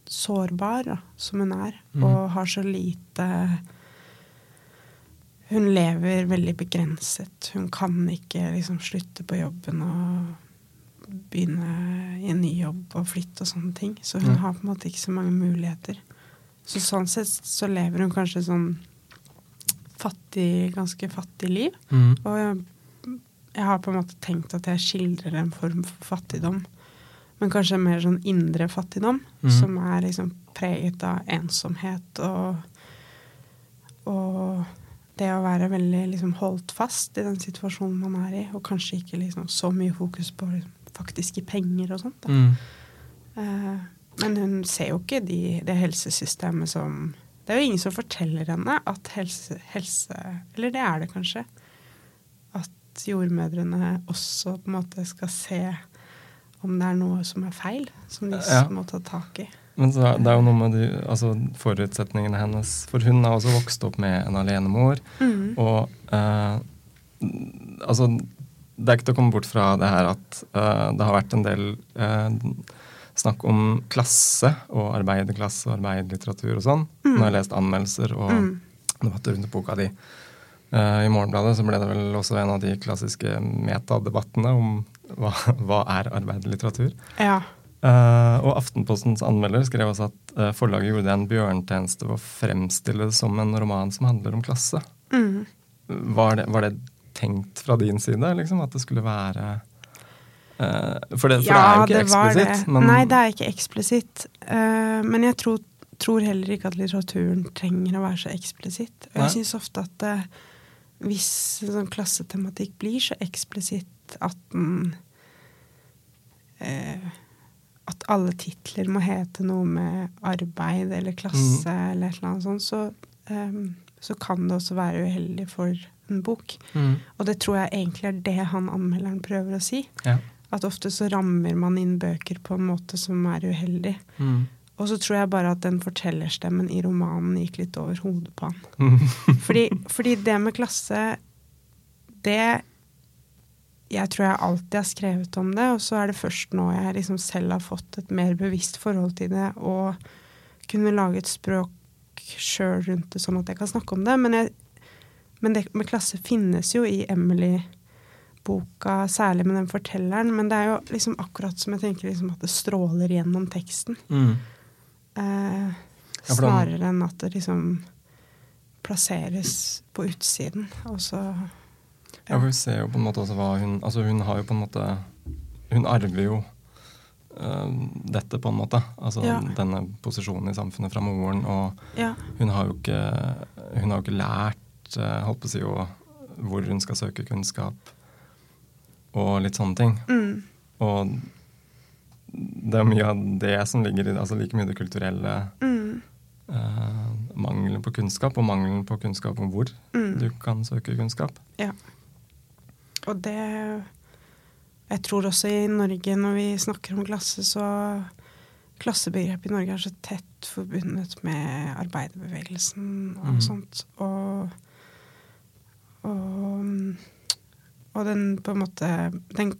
sårbar 0.06 0.84
da, 0.86 0.98
som 1.16 1.40
hun 1.40 1.52
er, 1.52 1.72
Mm. 1.94 2.04
og 2.04 2.30
har 2.30 2.44
så 2.46 2.62
lite 2.62 3.58
Hun 5.54 5.68
lever 5.74 6.26
veldig 6.30 6.56
begrenset. 6.58 7.50
Hun 7.54 7.68
kan 7.72 7.94
ikke 8.10 8.48
liksom 8.56 8.80
slutte 8.82 9.24
på 9.26 9.38
jobben 9.38 9.82
og 9.84 10.32
begynne 11.30 12.18
i 12.18 12.30
en 12.32 12.40
ny 12.42 12.50
jobb 12.58 12.96
og 12.98 13.06
flytte 13.12 13.44
og 13.44 13.50
sånne 13.52 13.74
ting. 13.76 13.94
Så 14.02 14.18
hun 14.22 14.34
Mm. 14.34 14.40
har 14.42 14.52
på 14.54 14.64
en 14.64 14.70
måte 14.72 14.88
ikke 14.88 15.04
så 15.04 15.12
mange 15.14 15.30
muligheter. 15.30 15.98
Så 16.66 16.80
sånn 16.80 17.06
sett 17.06 17.28
så 17.28 17.68
lever 17.68 18.00
hun 18.00 18.10
kanskje 18.10 18.42
sånn 18.42 18.78
fattig, 20.00 20.74
ganske 20.74 21.08
fattig 21.12 21.50
liv. 21.50 21.72
Mm. 21.90 22.16
Og 22.24 22.38
jeg, 22.38 22.64
jeg 23.54 23.64
har 23.64 23.78
på 23.78 23.92
en 23.92 24.00
måte 24.00 24.16
tenkt 24.20 24.54
at 24.54 24.66
jeg 24.66 24.78
skildrer 24.82 25.34
en 25.38 25.52
form 25.54 25.84
for 25.84 26.16
fattigdom. 26.16 26.64
Men 27.40 27.50
kanskje 27.50 27.78
mer 27.80 28.00
sånn 28.00 28.20
indre 28.24 28.68
fattigdom, 28.68 29.20
mm. 29.42 29.50
som 29.50 29.76
er 29.78 30.00
liksom 30.06 30.32
preget 30.54 31.02
av 31.02 31.22
ensomhet 31.28 32.20
og 32.24 32.56
Og 34.06 34.66
det 35.20 35.28
å 35.30 35.42
være 35.44 35.68
veldig 35.70 36.04
liksom 36.10 36.32
holdt 36.40 36.72
fast 36.74 37.18
i 37.18 37.24
den 37.26 37.36
situasjonen 37.40 38.00
man 38.02 38.16
er 38.26 38.36
i, 38.40 38.44
og 38.54 38.64
kanskje 38.66 38.98
ikke 39.00 39.20
liksom 39.20 39.46
så 39.52 39.70
mye 39.74 39.94
fokus 39.94 40.32
på 40.34 40.48
liksom, 40.50 40.72
faktiske 40.94 41.42
penger 41.46 41.92
og 41.94 42.00
sånt. 42.04 42.26
Mm. 42.30 42.50
Eh, 43.36 43.84
men 44.22 44.36
hun 44.38 44.56
ser 44.68 44.92
jo 44.92 45.00
ikke 45.02 45.20
de, 45.26 45.60
det 45.66 45.74
helsesystemet 45.74 46.70
som 46.70 47.14
Det 47.44 47.52
er 47.52 47.58
jo 47.60 47.64
ingen 47.66 47.80
som 47.82 47.92
forteller 47.92 48.46
henne 48.48 48.76
at 48.88 49.08
helse, 49.16 49.58
helse 49.74 50.14
Eller 50.54 50.70
det 50.72 50.80
er 50.80 51.02
det 51.02 51.08
kanskje. 51.12 51.42
At 52.54 53.02
jordmødrene 53.08 54.04
også 54.08 54.54
på 54.62 54.70
en 54.70 54.76
måte 54.78 55.04
skal 55.04 55.28
se 55.28 55.58
om 56.64 56.78
det 56.78 56.86
er 56.88 56.96
noe 56.96 57.24
som 57.26 57.44
er 57.44 57.52
feil, 57.52 57.90
som 58.08 58.30
de 58.30 58.38
Ja. 58.38 58.62
må 58.70 58.86
ta 58.88 58.98
tak 59.04 59.42
i. 59.42 59.48
Men 59.76 59.90
så, 59.92 60.12
det 60.22 60.30
er 60.30 60.36
jo 60.38 60.44
noe 60.46 60.54
med 60.58 60.76
de, 60.76 60.84
altså, 61.10 61.32
forutsetningene 61.58 62.38
hennes. 62.38 62.74
For 62.92 63.02
hun 63.02 63.24
har 63.26 63.34
også 63.38 63.54
vokst 63.56 63.82
opp 63.88 63.96
med 64.02 64.20
en 64.28 64.36
alenemor. 64.38 65.00
Mm. 65.18 65.56
Og 65.58 65.90
eh, 66.14 66.58
altså 67.88 68.06
Det 68.76 68.88
er 68.90 68.98
ikke 68.98 69.06
til 69.10 69.14
å 69.14 69.18
komme 69.18 69.34
bort 69.34 69.46
fra 69.50 69.72
det 69.78 69.88
her 69.90 70.08
at 70.12 70.40
eh, 70.54 70.86
det 70.98 71.06
har 71.06 71.14
vært 71.16 71.34
en 71.36 71.44
del 71.46 71.64
eh, 71.94 72.38
snakk 73.14 73.44
om 73.46 73.60
klasse 73.92 74.50
og 74.74 74.92
arbeiderklasse 74.98 75.68
og 75.68 75.76
arbeiderlitteratur 75.76 76.56
og 76.56 76.64
sånn. 76.66 76.86
Når 77.06 77.14
jeg 77.20 77.24
har 77.28 77.36
lest 77.38 77.54
anmeldelser 77.54 78.14
og 78.18 78.32
Mm. 78.34 78.52
debatter 79.04 79.34
rundt 79.36 79.50
boka 79.52 79.74
di. 79.78 79.84
Eh, 80.74 81.00
I 81.06 81.10
Morgenbladet 81.12 81.56
så 81.58 81.66
ble 81.66 81.78
det 81.78 81.86
vel 81.90 82.14
også 82.18 82.38
en 82.40 82.50
av 82.56 82.60
de 82.62 82.72
klassiske 82.82 83.36
metadebattene 83.42 84.50
om 84.54 84.72
hva, 85.18 85.30
hva 85.60 85.82
er 85.98 86.08
arbeiderlitteratur. 86.16 86.90
Ja. 87.20 87.40
Eh, 87.84 88.36
og 88.40 88.54
Aftenpostens 88.56 89.20
anmelder 89.24 89.66
skrev 89.68 89.90
også 89.90 90.06
at 90.08 90.34
uh, 90.38 90.50
forlaget 90.56 90.94
gjorde 90.94 91.12
en 91.12 91.26
bjørntjeneste 91.28 92.06
ved 92.08 92.16
å 92.16 92.22
fremstille 92.22 93.10
det 93.10 93.16
som 93.16 93.36
en 93.42 93.52
roman 93.60 93.90
som 93.92 94.06
handler 94.08 94.38
om 94.38 94.44
klasse. 94.44 94.80
Mm. 95.12 95.44
Var 96.16 96.38
det, 96.38 96.46
var 96.54 96.64
det 96.64 96.72
tenkt 97.14 97.60
fra 97.66 97.76
din 97.76 98.00
side, 98.00 98.30
liksom, 98.38 98.62
at 98.64 98.72
det 98.72 98.80
skulle 98.80 99.04
være 99.04 99.48
uh, 100.56 100.96
For, 101.12 101.28
det, 101.28 101.42
for 101.44 101.50
det 101.50 101.58
er 101.58 101.76
jo 101.76 101.84
ikke 101.84 102.00
eksplisitt. 102.06 102.54
det. 102.54 102.72
Men, 102.72 102.88
Nei, 102.88 103.02
det 103.10 103.18
er 103.18 103.34
ikke 103.34 103.50
eksplisitt. 103.52 104.24
Men 105.04 105.26
jeg 105.28 105.36
tror, 105.42 105.58
tror 106.00 106.24
heller 106.24 106.54
ikke 106.56 106.70
at 106.70 106.78
litteraturen 106.80 107.42
trenger 107.58 107.98
å 107.98 108.04
være 108.06 108.22
så 108.22 108.32
eksplisitt. 108.32 109.10
Og 109.12 109.26
jeg 109.26 109.34
syns 109.36 109.52
ofte 109.58 109.84
at 109.84 110.06
hvis 111.04 111.28
sånn 111.66 111.90
klassetematikk 111.92 112.78
blir 112.80 113.02
så 113.10 113.18
eksplisitt 113.20 114.16
at 114.24 114.40
den 114.54 114.94
At 117.86 118.04
alle 118.08 118.32
titler 118.40 118.88
må 118.88 119.00
hete 119.04 119.44
noe 119.44 119.64
med 119.68 120.08
arbeid 120.22 120.92
eller 120.92 121.12
klasse 121.12 121.68
Mm. 121.68 121.90
eller 121.92 122.06
et 122.08 122.16
eller 122.18 122.28
annet 122.30 122.42
sånt, 122.46 122.62
så, 122.62 122.94
um, 123.30 123.74
så 124.00 124.14
kan 124.20 124.48
det 124.48 124.56
også 124.56 124.74
være 124.78 125.02
uheldig 125.04 125.48
for 125.48 125.74
en 126.10 126.22
bok. 126.22 126.56
Mm, 126.74 126.96
Og 127.18 127.26
det 127.26 127.38
tror 127.40 127.56
jeg 127.56 127.70
egentlig 127.72 128.04
er 128.08 128.20
det 128.24 128.46
han 128.46 128.68
anmelderen 128.68 129.20
prøver 129.24 129.56
å 129.56 129.62
si. 129.62 129.88
ja. 130.04 130.18
At 130.52 130.62
ofte 130.64 130.86
så 130.92 131.08
rammer 131.10 131.54
man 131.56 131.76
inn 131.78 131.98
bøker 131.98 132.38
på 132.44 132.54
en 132.54 132.66
måte 132.68 132.96
som 132.96 133.24
er 133.26 133.40
uheldig. 133.40 133.96
Mm. 134.18 134.46
Og 134.78 134.88
så 134.88 134.98
tror 135.00 135.16
jeg 135.18 135.30
bare 135.30 135.50
at 135.50 135.60
den 135.60 135.80
fortellerstemmen 135.80 136.70
i 136.70 136.80
romanen 136.82 137.36
gikk 137.40 137.58
litt 137.58 137.76
over 137.76 137.96
hodet 138.04 138.30
på 138.36 138.50
han. 138.52 138.60
Mm. 138.78 138.98
Fordi, 139.40 139.64
fordi 139.90 140.14
det 140.22 140.36
med 140.40 140.54
klasse, 140.54 141.16
det 142.22 142.62
Jeg 143.94 144.10
tror 144.12 144.26
jeg 144.26 144.42
alltid 144.48 144.76
har 144.78 144.88
skrevet 144.88 145.38
om 145.40 145.54
det, 145.54 145.68
og 145.76 145.80
så 145.82 146.00
er 146.00 146.10
det 146.10 146.18
først 146.18 146.54
nå 146.56 146.68
jeg 146.74 146.96
liksom 146.98 147.18
selv 147.22 147.56
har 147.56 147.62
fått 147.62 147.98
et 148.00 148.12
mer 148.14 148.34
bevisst 148.38 148.78
forhold 148.82 149.14
til 149.20 149.32
det, 149.32 149.52
og 149.56 149.94
kunne 150.70 150.94
lage 150.94 151.20
et 151.20 151.30
språk 151.30 151.70
sjøl 152.24 152.82
rundt 152.86 153.12
det, 153.12 153.22
sånn 153.22 153.38
at 153.40 153.50
jeg 153.50 153.58
kan 153.58 153.70
snakke 153.70 153.96
om 153.96 154.04
det. 154.06 154.16
Men, 154.20 154.36
jeg, 154.38 154.52
men 155.44 155.56
det 155.56 155.66
med 155.76 155.88
klasse 155.88 156.18
finnes 156.24 156.72
jo 156.74 156.84
i 156.88 157.04
Emily-boka, 157.10 159.04
særlig 159.12 159.46
med 159.48 159.58
den 159.60 159.70
fortelleren. 159.70 160.32
Men 160.34 160.50
det 160.50 160.60
er 160.60 160.70
jo 160.72 160.78
liksom 160.94 161.18
akkurat 161.22 161.60
som 161.60 161.76
jeg 161.76 161.84
tenker 161.86 162.10
liksom 162.10 162.32
at 162.34 162.44
det 162.44 162.52
stråler 162.52 163.16
gjennom 163.18 163.48
teksten. 163.52 163.98
Mm. 164.08 164.32
Eh, 165.20 165.74
snarere 166.24 166.88
enn 166.90 167.02
at 167.04 167.18
det 167.20 167.34
liksom 167.36 167.66
plasseres 168.84 169.82
på 169.96 170.08
utsiden. 170.10 170.68
Og 170.90 171.00
så 171.02 171.20
Ja, 172.28 172.38
for 172.38 172.46
vi 172.48 172.56
ser 172.56 172.78
jo 172.80 172.88
på 172.88 172.96
en 172.98 173.04
måte 173.04 173.20
også 173.20 173.34
hva 173.36 173.50
hun 173.60 173.80
Altså, 173.84 174.02
hun 174.06 174.22
har 174.24 174.38
jo 174.40 174.46
på 174.48 174.54
en 174.56 174.62
måte 174.62 174.84
Hun 175.74 175.84
arver 175.90 176.22
jo 176.24 176.38
uh, 177.36 177.68
dette, 178.06 178.38
på 178.38 178.48
en 178.48 178.56
måte. 178.60 178.78
Altså 178.96 179.24
Ja. 179.24 179.40
denne 179.56 179.82
posisjonen 180.02 180.50
i 180.50 180.54
samfunnet 180.54 180.92
fra 180.92 181.00
moren. 181.02 181.44
Og 181.44 181.72
Ja. 181.98 182.14
hun 182.38 182.48
har 182.48 182.66
jo 182.66 182.74
ikke, 182.78 183.00
hun 183.80 183.90
har 183.90 183.98
jo 183.98 184.02
ikke 184.04 184.18
lært 184.18 184.96
uh, 184.98 185.24
holdt 185.26 185.40
på 185.40 185.48
å 185.48 185.50
si, 185.50 185.58
jo, 185.58 185.86
hvor 186.38 186.62
hun 186.62 186.80
skal 186.80 186.96
søke 186.96 187.24
kunnskap, 187.26 187.74
og 189.14 189.42
litt 189.42 189.54
sånne 189.58 189.76
ting. 189.76 189.98
Mm, 190.08 190.42
Og 190.80 191.20
det 192.34 192.78
er 192.80 192.84
mye 192.84 193.04
av 193.04 193.16
det 193.38 193.68
som 193.68 193.82
ligger 193.82 194.00
i 194.08 194.12
det, 194.12 194.18
altså 194.18 194.38
like 194.38 194.54
mye 194.56 194.66
det 194.66 194.76
kulturelle 194.78 195.50
mm, 195.60 196.02
Uh, 196.44 197.08
Mangelen 197.34 197.80
på 197.82 197.90
kunnskap, 197.90 198.36
og 198.36 198.44
mangelen 198.44 198.82
på 198.84 198.98
kunnskap 199.00 199.38
om 199.40 199.48
hvor 199.50 199.70
mm. 199.94 200.18
du 200.20 200.26
kan 200.42 200.60
søke 200.64 200.92
kunnskap. 200.96 201.32
Ja. 201.58 201.70
Og 203.06 203.20
det 203.24 203.84
Jeg 204.90 205.02
tror 205.02 205.26
også 205.26 205.48
i 205.48 205.66
Norge, 205.66 206.16
når 206.16 206.34
vi 206.36 206.46
snakker 206.60 206.94
om 206.96 207.04
klasse, 207.04 207.44
så 207.44 207.64
Klassebegrepet 208.82 209.50
i 209.50 209.54
Norge 209.54 209.72
er 209.72 209.78
så 209.78 209.92
tett 210.02 210.46
forbundet 210.50 211.14
med 211.24 211.76
arbeiderbevegelsen 211.78 213.16
og 213.22 213.36
mm. 213.36 213.40
sånt. 213.40 213.84
Og, 214.02 214.50
og 216.02 216.64
Og 217.94 218.04
den 218.08 218.24
på 218.42 218.50
en 218.50 218.58
måte 218.64 218.88
den, 219.36 219.52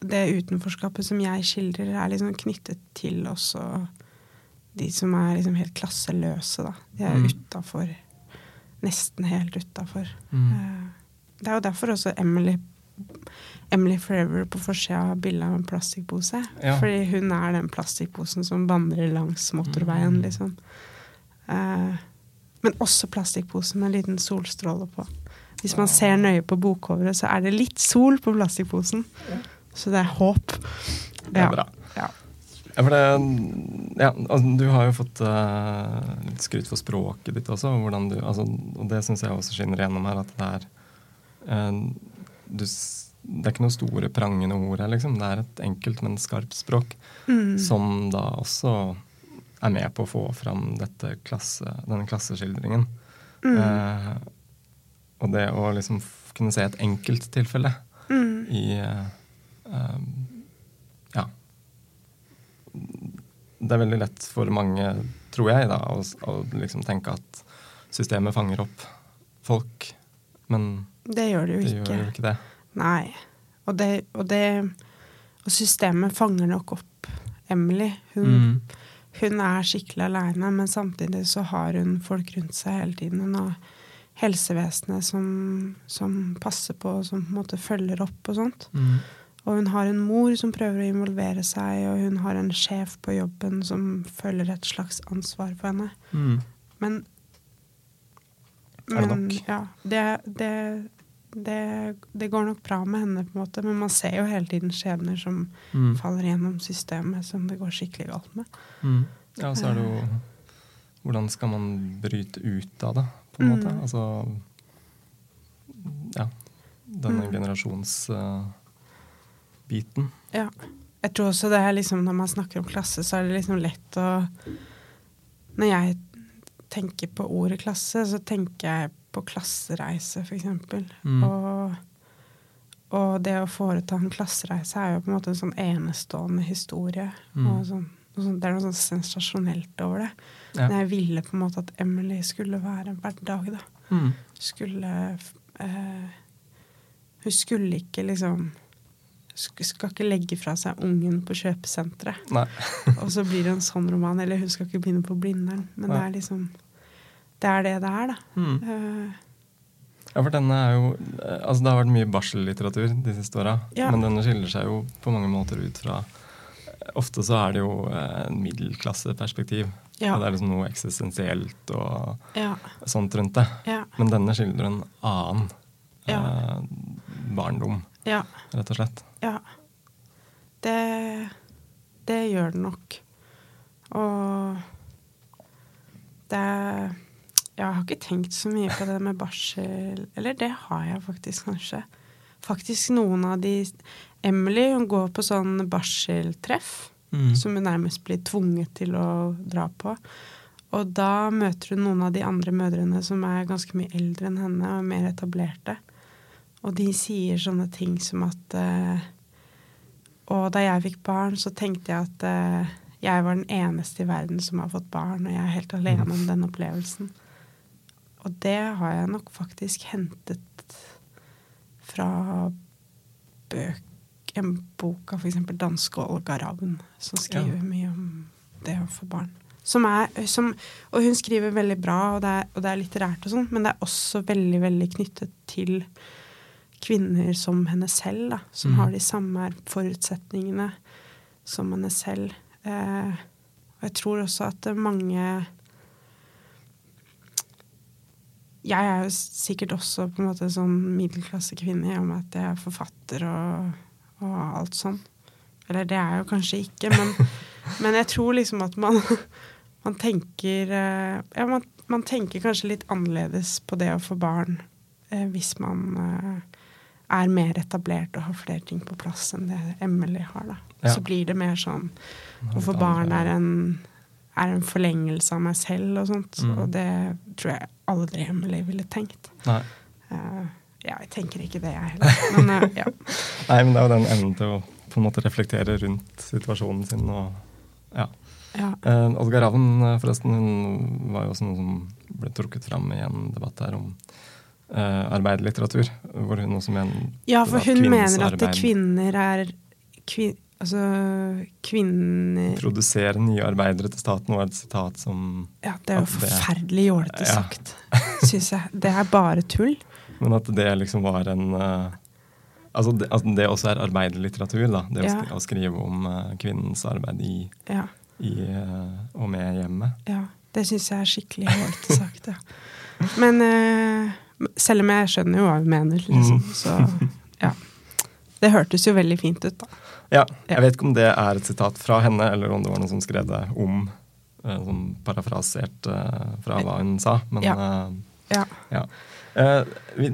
Det 0.00 0.20
utenforskapet 0.44 1.04
som 1.08 1.18
jeg 1.20 1.42
skildrer, 1.48 1.94
er 1.96 2.08
liksom 2.12 2.34
knyttet 2.38 2.78
til 2.94 3.24
også 3.26 3.64
de 4.78 4.90
som 4.94 5.14
er 5.18 5.32
liksom 5.34 5.56
helt 5.58 5.74
klasseløse, 5.74 6.62
da. 6.62 6.72
De 6.94 7.02
er 7.02 7.16
Mm. 7.18 7.24
utafor. 7.26 7.88
Nesten 8.82 9.24
helt 9.24 9.56
utafor. 9.56 10.06
Mm. 10.30 10.52
Eh, 10.52 10.84
Det 11.40 11.48
er 11.48 11.54
jo 11.54 11.60
derfor 11.60 11.86
også 11.90 12.12
Emily, 12.16 12.56
Emily 13.70 13.98
Forever 14.00 14.44
på 14.48 14.58
forsida 14.58 15.10
av 15.12 15.16
bildet 15.20 15.44
av 15.48 15.54
en 15.58 15.64
plastikkpose. 15.68 16.40
Ja. 16.62 16.78
Fordi 16.80 17.02
hun 17.10 17.32
er 17.36 17.52
den 17.58 17.68
plastikkposen 17.68 18.44
som 18.44 18.66
vandrer 18.68 19.12
langs 19.12 19.50
motorveien, 19.52 20.18
Mm. 20.18 20.22
liksom. 20.22 20.56
Eh, 21.48 21.96
men 22.62 22.72
også 22.80 23.06
plastikkposen 23.06 23.80
med 23.80 23.86
en 23.86 23.92
liten 23.92 24.18
solstråle 24.18 24.86
på. 24.96 25.06
Hvis 25.62 25.76
man 25.76 25.88
ser 25.88 26.16
nøye 26.16 26.42
på 26.42 26.56
bokcoveret, 26.56 27.16
så 27.16 27.26
er 27.30 27.40
det 27.42 27.52
litt 27.54 27.78
sol 27.78 28.18
på 28.18 28.32
plastikkposen. 28.34 29.04
Så 29.74 29.90
det 29.90 30.00
er 30.00 30.16
håp. 30.18 30.54
Det 31.30 31.42
er 31.42 31.50
bra. 31.50 31.66
Ja. 31.96 32.08
Ja, 32.78 32.82
for 32.86 32.94
det, 32.94 32.98
ja, 33.98 34.12
altså, 34.30 34.56
du 34.58 34.68
har 34.70 34.84
jo 34.86 34.92
fått 35.00 35.20
uh, 35.26 35.98
litt 36.28 36.44
skryt 36.44 36.68
for 36.70 36.78
språket 36.78 37.34
ditt 37.34 37.48
også. 37.50 37.72
og 37.74 37.90
du, 38.12 38.20
altså, 38.22 38.44
og 38.78 38.86
det 38.88 39.00
syns 39.02 39.24
jeg 39.24 39.34
også 39.34 39.56
skinner 39.56 39.82
gjennom 39.82 40.06
her. 40.06 40.20
At 40.22 40.30
det 40.38 40.46
er 40.46 40.66
eh, 41.48 41.80
du, 42.50 42.64
Det 42.64 43.44
er 43.44 43.52
ikke 43.52 43.64
noen 43.66 43.74
store, 43.74 44.08
prangende 44.14 44.56
ord 44.56 44.80
her, 44.80 44.88
liksom. 44.92 45.18
Det 45.20 45.26
er 45.26 45.42
et 45.42 45.60
enkelt, 45.66 46.02
men 46.06 46.16
skarpt 46.20 46.54
språk. 46.56 46.94
Mm. 47.28 47.58
Som 47.60 48.08
da 48.14 48.24
også 48.40 48.72
er 49.60 49.74
med 49.74 49.90
på 49.94 50.04
å 50.06 50.08
få 50.08 50.22
fram 50.38 50.76
klasse, 51.26 51.66
denne 51.84 52.06
klasseskildringen. 52.08 52.86
Mm. 53.44 53.58
Eh, 53.58 54.14
og 55.18 55.32
det 55.34 55.48
å 55.50 55.68
liksom 55.74 55.98
kunne 56.38 56.54
se 56.54 56.62
et 56.66 56.80
enkelttilfelle 56.84 57.74
Mm. 58.08 58.46
i 58.48 58.78
eh, 58.80 59.06
eh, 59.68 59.98
Ja. 61.14 61.26
Det 63.58 63.74
er 63.74 63.82
veldig 63.82 63.98
lett 64.00 64.22
for 64.32 64.48
mange, 64.54 64.86
tror 65.34 65.50
jeg, 65.52 65.68
da, 65.68 65.76
å, 65.92 66.00
å 66.30 66.36
liksom 66.54 66.84
tenke 66.86 67.12
at 67.18 67.42
systemet 67.92 68.32
fanger 68.36 68.62
opp 68.64 68.86
folk. 69.44 69.90
Men 70.48 70.86
Det 71.08 71.24
gjør 71.30 71.46
det 71.48 71.54
jo 71.56 71.60
det 71.62 71.72
ikke. 71.72 71.86
gjør 71.92 72.02
jo 72.04 72.10
ikke 72.12 72.26
det. 72.28 72.36
Nei. 72.78 73.14
Og 73.68 73.76
det, 73.80 73.88
og 74.14 74.28
det 74.28 74.42
Og 75.48 75.52
systemet 75.54 76.12
fanger 76.12 76.46
nok 76.50 76.72
opp 76.76 77.06
Emily. 77.48 77.90
Hun, 78.14 78.26
Mm. 78.28 78.60
hun 79.20 79.40
er 79.40 79.62
skikkelig 79.64 80.04
aleine, 80.04 80.50
men 80.52 80.66
samtidig 80.68 81.22
så 81.26 81.42
har 81.48 81.72
hun 81.72 82.00
folk 82.04 82.34
rundt 82.36 82.52
seg 82.54 82.72
hele 82.82 82.94
tiden. 82.94 83.20
Hun 83.20 83.34
har 83.34 83.54
helsevesenet 84.20 85.04
som, 85.06 85.76
som 85.86 86.36
passer 86.40 86.74
på, 86.74 87.02
som 87.06 87.22
på 87.22 87.28
en 87.30 87.38
måte 87.38 87.56
følger 87.56 88.02
opp 88.04 88.28
og 88.28 88.36
sånt. 88.36 88.68
Mm. 88.74 88.98
Og 89.46 89.54
hun 89.56 89.66
har 89.72 89.86
en 89.86 89.98
mor 90.04 90.34
som 90.36 90.52
prøver 90.52 90.82
å 90.84 90.90
involvere 90.92 91.42
seg, 91.46 91.86
og 91.88 91.98
hun 92.02 92.16
har 92.18 92.36
en 92.36 92.50
sjef 92.52 92.98
på 93.00 93.14
jobben 93.16 93.62
som 93.64 94.04
føler 94.04 94.50
et 94.52 94.66
slags 94.68 95.00
ansvar 95.08 95.54
for 95.56 95.68
henne. 95.70 95.90
Mm. 96.12 96.42
Men 96.80 97.06
Er 98.90 99.00
det 99.06 99.08
nok? 99.08 99.32
Ja. 99.48 99.60
Det, 99.84 100.04
det, 100.38 100.88
det, 101.32 101.96
det 102.12 102.28
går 102.30 102.44
nok 102.46 102.62
bra 102.62 102.84
med 102.84 103.00
henne, 103.00 103.24
på 103.24 103.36
en 103.38 103.42
måte, 103.44 103.62
men 103.64 103.76
man 103.78 103.88
ser 103.92 104.16
jo 104.16 104.24
hele 104.30 104.46
tiden 104.46 104.70
skjebner 104.70 105.16
som 105.20 105.48
Mm. 105.74 105.96
faller 105.98 106.22
gjennom 106.24 106.58
systemet, 106.60 107.24
som 107.24 107.46
det 107.48 107.58
går 107.58 107.70
skikkelig 107.70 108.06
galt 108.10 108.34
med. 108.36 108.46
Mm. 108.82 109.04
Ja, 109.36 109.54
så 109.54 109.66
er 109.70 109.74
det 109.74 109.84
jo 109.84 110.08
Hvordan 111.04 111.28
skal 111.30 111.48
man 111.48 112.00
bryte 112.02 112.40
ut 112.42 112.82
av 112.84 112.94
det, 112.94 113.04
på 113.32 113.42
en 113.42 113.48
Mm. 113.48 113.58
måte? 113.58 113.80
Altså 113.80 114.28
Ja. 116.16 116.28
Denne 116.86 117.22
Mm. 117.28 117.32
generasjonsbiten. 117.32 118.52
Ja. 120.32 120.48
Jeg 121.02 121.14
tror 121.14 121.28
også 121.28 121.48
det 121.48 121.58
er 121.60 121.72
liksom, 121.72 122.02
Når 122.04 122.12
man 122.14 122.26
snakker 122.28 122.58
om 122.58 122.64
klasse, 122.64 123.02
så 123.04 123.16
er 123.18 123.22
det 123.28 123.36
liksom 123.44 123.60
lett 123.60 123.90
å 123.96 124.28
Når 125.56 125.66
jeg 125.66 125.98
tenker 126.70 127.06
på 127.08 127.24
ordet 127.30 127.60
klasse, 127.60 128.04
så 128.06 128.18
tenker 128.18 128.62
jeg 128.68 128.90
på 129.12 129.22
klassereise, 129.24 130.22
eksempel. 130.34 130.84
Mm. 131.04 131.22
Og, 131.24 131.76
og 132.98 133.14
det 133.24 133.36
å 133.42 133.46
foreta 133.50 133.96
en 133.96 134.10
klassereise 134.12 134.80
er 134.80 134.94
jo 134.96 135.04
på 135.04 135.10
en 135.12 135.16
måte 135.18 135.32
en 135.32 135.38
sånn 135.42 135.54
enestående 135.60 136.44
historie. 136.48 137.08
Mm. 137.34 137.46
Og 137.54 137.64
sånn, 137.68 137.86
sånn, 138.18 138.38
det 138.40 138.48
er 138.50 138.56
noe 138.56 138.66
sånn 138.68 138.76
sensasjonelt 138.82 139.84
over 139.84 140.04
det. 140.06 140.10
Ja. 140.58 140.68
Men 140.68 140.78
jeg 140.82 140.90
ville 140.92 141.24
på 141.24 141.36
en 141.36 141.42
måte 141.46 141.64
at 141.64 141.72
Emily 141.80 142.20
skulle 142.26 142.60
være 142.64 142.92
en 142.94 143.02
hverdag, 143.04 143.50
da. 143.56 143.64
Mm. 143.88 144.08
Skulle 144.36 144.94
eh, 145.64 146.08
Hun 147.24 147.32
skulle 147.32 147.78
ikke 147.80 148.02
liksom 148.04 148.50
sk- 149.32 149.64
Skal 149.64 149.94
ikke 149.94 150.04
legge 150.04 150.36
fra 150.36 150.52
seg 150.60 150.76
ungen 150.84 151.22
på 151.24 151.32
kjøpesenteret. 151.40 152.28
Og 153.02 153.08
så 153.14 153.24
blir 153.24 153.46
det 153.48 153.54
en 153.56 153.64
sånn 153.64 153.88
roman. 153.92 154.20
Eller 154.20 154.36
hun 154.42 154.50
skal 154.52 154.68
ikke 154.68 154.82
begynne 154.84 155.04
på 155.06 155.16
Blindern. 155.16 155.64
Men 155.76 155.88
det 155.94 156.00
er 156.02 156.12
liksom 156.18 156.48
Det 157.38 157.48
er 157.48 157.62
det 157.66 157.74
det 157.84 157.90
er, 158.02 158.06
da. 158.14 158.16
Mm. 158.36 158.58
Eh, 158.62 159.24
Ja, 160.14 160.22
for 160.24 160.30
denne 160.32 160.54
er 160.56 160.72
jo 160.74 160.86
eh, 161.22 161.42
Altså, 161.46 161.62
det 161.62 161.70
har 161.70 161.76
vært 161.84 161.92
mye 161.94 162.08
barsellitteratur 162.10 162.94
de 163.04 163.12
siste 163.14 163.38
åra, 163.38 163.58
Ja. 163.76 163.90
men 163.92 164.00
denne 164.02 164.22
skiller 164.24 164.48
seg 164.50 164.64
jo 164.66 164.80
på 165.04 165.12
mange 165.14 165.28
måter 165.30 165.60
ut 165.62 165.78
fra 165.78 166.00
Ofte 166.96 167.20
så 167.22 167.36
er 167.36 167.52
det 167.52 167.60
jo 167.60 167.84
eh, 167.90 168.26
en 168.30 168.38
middelklasseperspektiv. 168.42 169.66
Ja. 170.00 170.14
Og 170.14 170.20
det 170.22 170.26
er 170.28 170.32
liksom 170.34 170.48
noe 170.52 170.68
eksistensielt 170.70 171.72
og 171.74 172.16
ja. 172.38 172.54
sånt 172.88 173.14
rundt 173.18 173.34
det. 173.36 173.44
Ja. 173.68 173.82
Men 173.98 174.08
denne 174.14 174.32
skildrer 174.34 174.66
en 174.70 174.78
annen 175.04 175.50
eh, 176.08 176.62
barndom, 177.36 177.82
Ja. 178.08 178.22
rett 178.54 178.70
og 178.72 178.78
slett. 178.78 179.02
Ja. 179.20 179.34
Det, 180.64 181.28
det 182.08 182.20
gjør 182.32 182.54
den 182.56 182.62
nok. 182.70 182.98
Og 183.98 184.56
det 186.32 186.44
Jeg 187.58 187.66
har 187.66 187.82
ikke 187.82 187.98
tenkt 188.00 188.36
så 188.36 188.52
mye 188.52 188.70
på 188.70 188.86
det 188.86 188.98
med 189.02 189.18
barsel 189.18 190.04
Eller 190.14 190.36
det 190.38 190.52
har 190.68 190.84
jeg 190.86 191.02
faktisk, 191.08 191.48
kanskje. 191.50 191.82
Faktisk 192.44 192.92
noen 192.94 193.24
av 193.26 193.40
de 193.42 193.56
Emily 194.22 194.68
hun 194.72 194.86
går 194.90 195.10
på 195.14 195.24
sånn 195.26 195.64
barseltreff. 195.70 196.90
Mm. 197.10 197.32
Som 197.36 197.56
hun 197.56 197.64
nærmest 197.66 198.02
blir 198.06 198.20
tvunget 198.22 198.74
til 198.78 198.94
å 198.98 199.34
dra 199.38 199.66
på. 199.80 199.96
Og 200.76 200.90
da 200.92 201.30
møter 201.32 201.74
hun 201.74 201.86
noen 201.86 202.02
av 202.08 202.12
de 202.12 202.24
andre 202.26 202.52
mødrene 202.52 203.00
som 203.04 203.22
er 203.24 203.48
ganske 203.48 203.76
mye 203.78 203.90
eldre 203.96 204.28
enn 204.28 204.40
henne 204.42 204.72
og 204.78 204.88
mer 204.90 205.06
etablerte. 205.08 205.78
Og 206.66 206.74
de 206.76 206.90
sier 206.96 207.40
sånne 207.40 207.68
ting 207.72 207.96
som 208.02 208.26
at 208.26 208.58
uh, 208.58 208.98
Og 210.34 210.50
da 210.52 210.60
jeg 210.60 210.84
fikk 210.90 210.98
barn, 211.06 211.38
så 211.40 211.54
tenkte 211.56 211.94
jeg 211.94 212.04
at 212.10 212.26
uh, 212.28 212.76
jeg 213.00 213.24
var 213.24 213.38
den 213.38 213.48
eneste 213.48 214.02
i 214.02 214.08
verden 214.08 214.42
som 214.42 214.60
har 214.60 214.68
fått 214.72 214.90
barn, 214.92 215.24
og 215.24 215.32
jeg 215.32 215.40
er 215.40 215.54
helt 215.54 215.74
alene 215.78 216.04
om 216.10 216.26
den 216.28 216.44
opplevelsen. 216.44 217.08
Og 218.28 218.36
det 218.44 218.56
har 218.78 218.92
jeg 218.98 219.08
nok 219.14 219.30
faktisk 219.32 219.86
hentet 219.88 220.76
fra 221.88 222.08
bøk, 223.48 223.84
en 224.38 224.50
bok 224.78 225.14
av 225.16 225.22
f.eks. 225.24 225.38
danske 225.58 226.04
Olga 226.04 226.36
Ravn, 226.42 226.76
som 227.00 227.18
skriver 227.18 227.56
Ja. 227.56 227.62
mye 227.64 227.88
om 227.88 228.26
det 228.64 228.76
å 228.82 228.86
få 228.92 229.08
barn. 229.08 229.30
Som 229.68 229.84
er, 229.88 230.08
som, 230.30 230.52
og 230.92 231.02
hun 231.04 231.14
skriver 231.16 231.52
veldig 231.52 231.76
bra, 231.80 231.96
og 232.16 232.22
det 232.24 232.28
er, 232.28 232.46
og 232.54 232.62
det 232.64 232.70
er 232.70 232.78
litterært 232.80 233.26
og 233.26 233.32
sånn, 233.32 233.48
men 233.52 233.64
det 233.66 233.72
er 233.74 233.82
også 233.84 234.22
veldig, 234.28 234.60
veldig 234.62 234.88
knyttet 234.94 235.32
til 235.50 235.84
kvinner 236.84 237.32
som 237.36 237.64
henne 237.68 237.88
selv, 237.90 238.30
da, 238.30 238.38
som 238.52 238.72
Mm. 238.72 238.76
har 238.78 238.90
de 238.92 239.00
samme 239.00 239.48
forutsetningene 239.66 240.70
som 241.44 241.72
henne 241.72 241.90
selv. 241.90 242.32
Eh, 242.64 243.12
og 243.80 243.82
jeg 243.82 243.94
tror 243.94 244.22
også 244.22 244.46
at 244.48 244.76
mange 244.76 245.46
Jeg 248.68 248.88
er 248.92 249.04
jo 249.06 249.12
sikkert 249.14 249.74
også 249.78 250.08
på 250.12 250.22
en 250.22 250.30
måte 250.30 250.48
sånn 250.52 250.74
middelklassekvinne 250.98 251.92
i 251.92 251.98
og 251.98 252.08
med 252.08 252.26
at 252.26 252.38
jeg 252.38 252.50
er 252.52 252.60
forfatter 252.60 253.24
og, 253.28 253.70
og 254.24 254.36
alt 254.60 254.78
sånn. 254.78 254.98
Eller 255.68 255.88
det 255.88 255.96
er 255.98 256.14
jeg 256.14 256.22
jo 256.22 256.28
kanskje 256.32 256.60
ikke, 256.64 256.92
men, 256.94 257.14
men 257.84 257.98
jeg 258.00 258.10
tror 258.14 258.38
liksom 258.38 258.64
at 258.64 258.78
man, 258.80 259.00
man 259.86 259.98
tenker 260.00 260.72
eh, 260.72 261.18
Ja, 261.34 261.48
man, 261.48 261.66
man 261.88 262.04
tenker 262.08 262.44
kanskje 262.44 262.74
litt 262.74 262.86
annerledes 262.92 263.58
på 263.66 263.78
det 263.80 263.92
å 263.94 264.02
få 264.02 264.18
barn 264.20 264.60
eh, 265.10 265.26
hvis 265.32 265.54
man 265.62 265.84
eh, 266.04 266.58
er 267.18 267.30
mer 267.32 267.56
etablert 267.60 268.16
og 268.16 268.26
har 268.28 268.36
flere 268.36 268.64
ting 268.68 268.80
på 268.84 268.96
plass 269.00 269.32
enn 269.36 269.48
det 269.48 269.60
Emily 269.84 270.20
har, 270.20 270.44
da. 270.50 270.58
Ja. 270.82 270.92
Så 270.92 271.00
blir 271.04 271.24
det 271.28 271.36
mer 271.38 271.56
sånn 271.58 271.88
å 272.54 272.60
få 272.62 272.74
barn 272.78 273.12
er 273.16 273.32
en, 273.32 273.48
er 274.38 274.54
en 274.54 274.64
forlengelse 274.64 275.34
av 275.34 275.42
meg 275.44 275.58
selv 275.58 276.02
og 276.02 276.08
sånt. 276.12 276.40
Mm. 276.44 276.54
Og 276.62 276.72
det 276.74 276.88
tror 277.40 277.54
jeg 277.54 277.68
aldri 277.90 278.26
Emily 278.28 278.62
ville 278.66 278.86
tenkt. 278.92 279.30
Nei. 279.48 279.60
Uh, 280.08 280.46
ja, 280.86 280.96
jeg 281.02 281.10
tenker 281.12 281.42
ikke 281.44 281.60
det, 281.62 281.74
jeg 281.74 281.94
heller. 281.94 282.18
Men 282.38 282.52
uh, 282.54 282.68
ja. 282.78 282.88
Nei, 283.50 283.62
men 283.62 283.74
det 283.74 283.80
er 283.80 283.86
jo 283.86 283.94
den 283.96 284.10
evnen 284.14 284.34
til 284.38 284.56
å 284.56 284.58
på 284.88 285.00
en 285.00 285.04
måte 285.04 285.20
reflektere 285.20 285.76
rundt 285.82 286.22
situasjonen 286.24 286.86
sin 286.88 287.04
og 287.12 287.28
ja. 287.94 288.06
ja. 288.56 288.72
Uh, 288.84 289.14
Olga 289.20 289.42
Ravn, 289.44 289.68
eh, 289.82 289.98
forresten, 290.02 290.34
hun 290.34 291.12
var 291.14 291.26
jo 291.26 291.34
også 291.34 291.46
noe 291.46 291.58
som 291.58 292.18
ble 292.22 292.32
trukket 292.36 292.66
fram 292.68 292.90
i 292.96 293.00
en 293.04 293.30
debatt 293.34 293.62
her 293.64 293.76
om 293.78 293.86
uh, 293.92 295.04
arbeiderlitteratur. 295.14 295.88
Hvor 296.12 296.42
hun 296.42 296.58
også 296.58 296.74
mener 296.74 297.08
Ja, 297.30 297.44
for 297.48 297.64
hun 297.64 297.84
mener 297.88 298.28
at 298.28 298.44
kvinner 298.58 299.20
er 299.22 299.44
kvin, 300.08 300.36
Altså 300.58 300.80
kvinner 301.62 302.56
Produsere 302.58 303.20
nye 303.22 303.44
arbeidere 303.46 303.90
til 303.92 304.00
staten 304.02 304.34
var 304.34 304.48
et 304.48 304.56
sitat 304.58 304.98
som 304.98 305.44
Ja, 305.62 305.76
det 305.86 305.94
er 305.94 306.00
jo 306.02 306.08
forferdelig 306.16 306.86
jålete 306.88 307.26
Ja. 307.28 307.36
sagt, 307.38 307.74
syns 308.26 308.48
jeg. 308.56 308.72
Det 308.74 308.90
er 308.90 309.06
bare 309.12 309.44
tull. 309.46 309.76
Men 310.18 310.34
at 310.34 310.50
det 310.50 310.66
liksom 310.80 311.04
var 311.06 311.28
en 311.30 311.44
uh, 311.54 311.92
altså, 312.74 312.90
det, 312.98 313.06
altså 313.14 313.34
det 313.38 313.46
også 313.46 313.70
er 313.70 313.82
arbeiderlitteratur, 313.86 314.66
da. 314.72 314.82
Det 314.90 315.04
å, 315.06 315.12
skri, 315.14 315.30
å 315.36 315.40
skrive 315.46 315.78
om 315.84 316.08
uh, 316.10 316.34
kvinnens 316.42 316.82
arbeid 316.90 317.22
i, 317.22 317.36
Ja. 317.70 317.84
i 318.18 318.34
uh, 318.50 318.98
og 319.14 319.30
med 319.30 319.60
hjemmet. 319.62 320.02
ja 320.10 320.24
det 320.58 320.64
syns 320.66 320.88
jeg 320.90 321.04
er 321.04 321.06
skikkelig 321.06 321.52
jålete 321.54 321.94
sagt, 322.00 322.26
ja. 322.32 322.38
Men 323.20 323.38
selv 324.58 324.82
om 324.82 324.90
jeg 324.90 325.10
skjønner 325.12 325.38
jo 325.38 325.44
hva 325.46 325.58
hun 325.60 325.68
mener, 325.70 326.02
liksom, 326.02 326.40
Mm. 326.40 326.54
så 326.56 326.72
ja. 327.44 327.50
Det 328.40 328.50
hørtes 328.50 328.86
jo 328.88 328.94
veldig 328.96 329.18
fint 329.20 329.44
ut, 329.44 329.54
da. 329.60 329.68
Ja. 330.10 330.24
Jeg 330.48 330.60
vet 330.64 330.76
ikke 330.76 330.86
om 330.88 330.94
det 330.96 331.08
er 331.10 331.36
et 331.36 331.44
sitat 331.44 331.76
fra 331.78 332.00
henne, 332.00 332.30
eller 332.32 332.50
om 332.54 332.62
det 332.64 332.70
var 332.72 332.78
noen 332.80 332.88
som 332.88 333.00
skrev 333.04 333.26
det 333.28 333.42
om, 333.60 333.90
eh, 334.44 334.56
som 334.64 334.96
parafrasert 335.04 335.86
eh, 335.86 336.30
fra 336.46 336.60
hva 336.64 336.78
hun 336.78 336.98
sa. 336.98 337.18
Men 337.30 337.42
Ja. 337.42 337.54
eh, 337.54 337.90
Ja. 338.30 338.44
ja. 338.70 338.82
Eh, 339.36 339.64
vi 339.96 340.08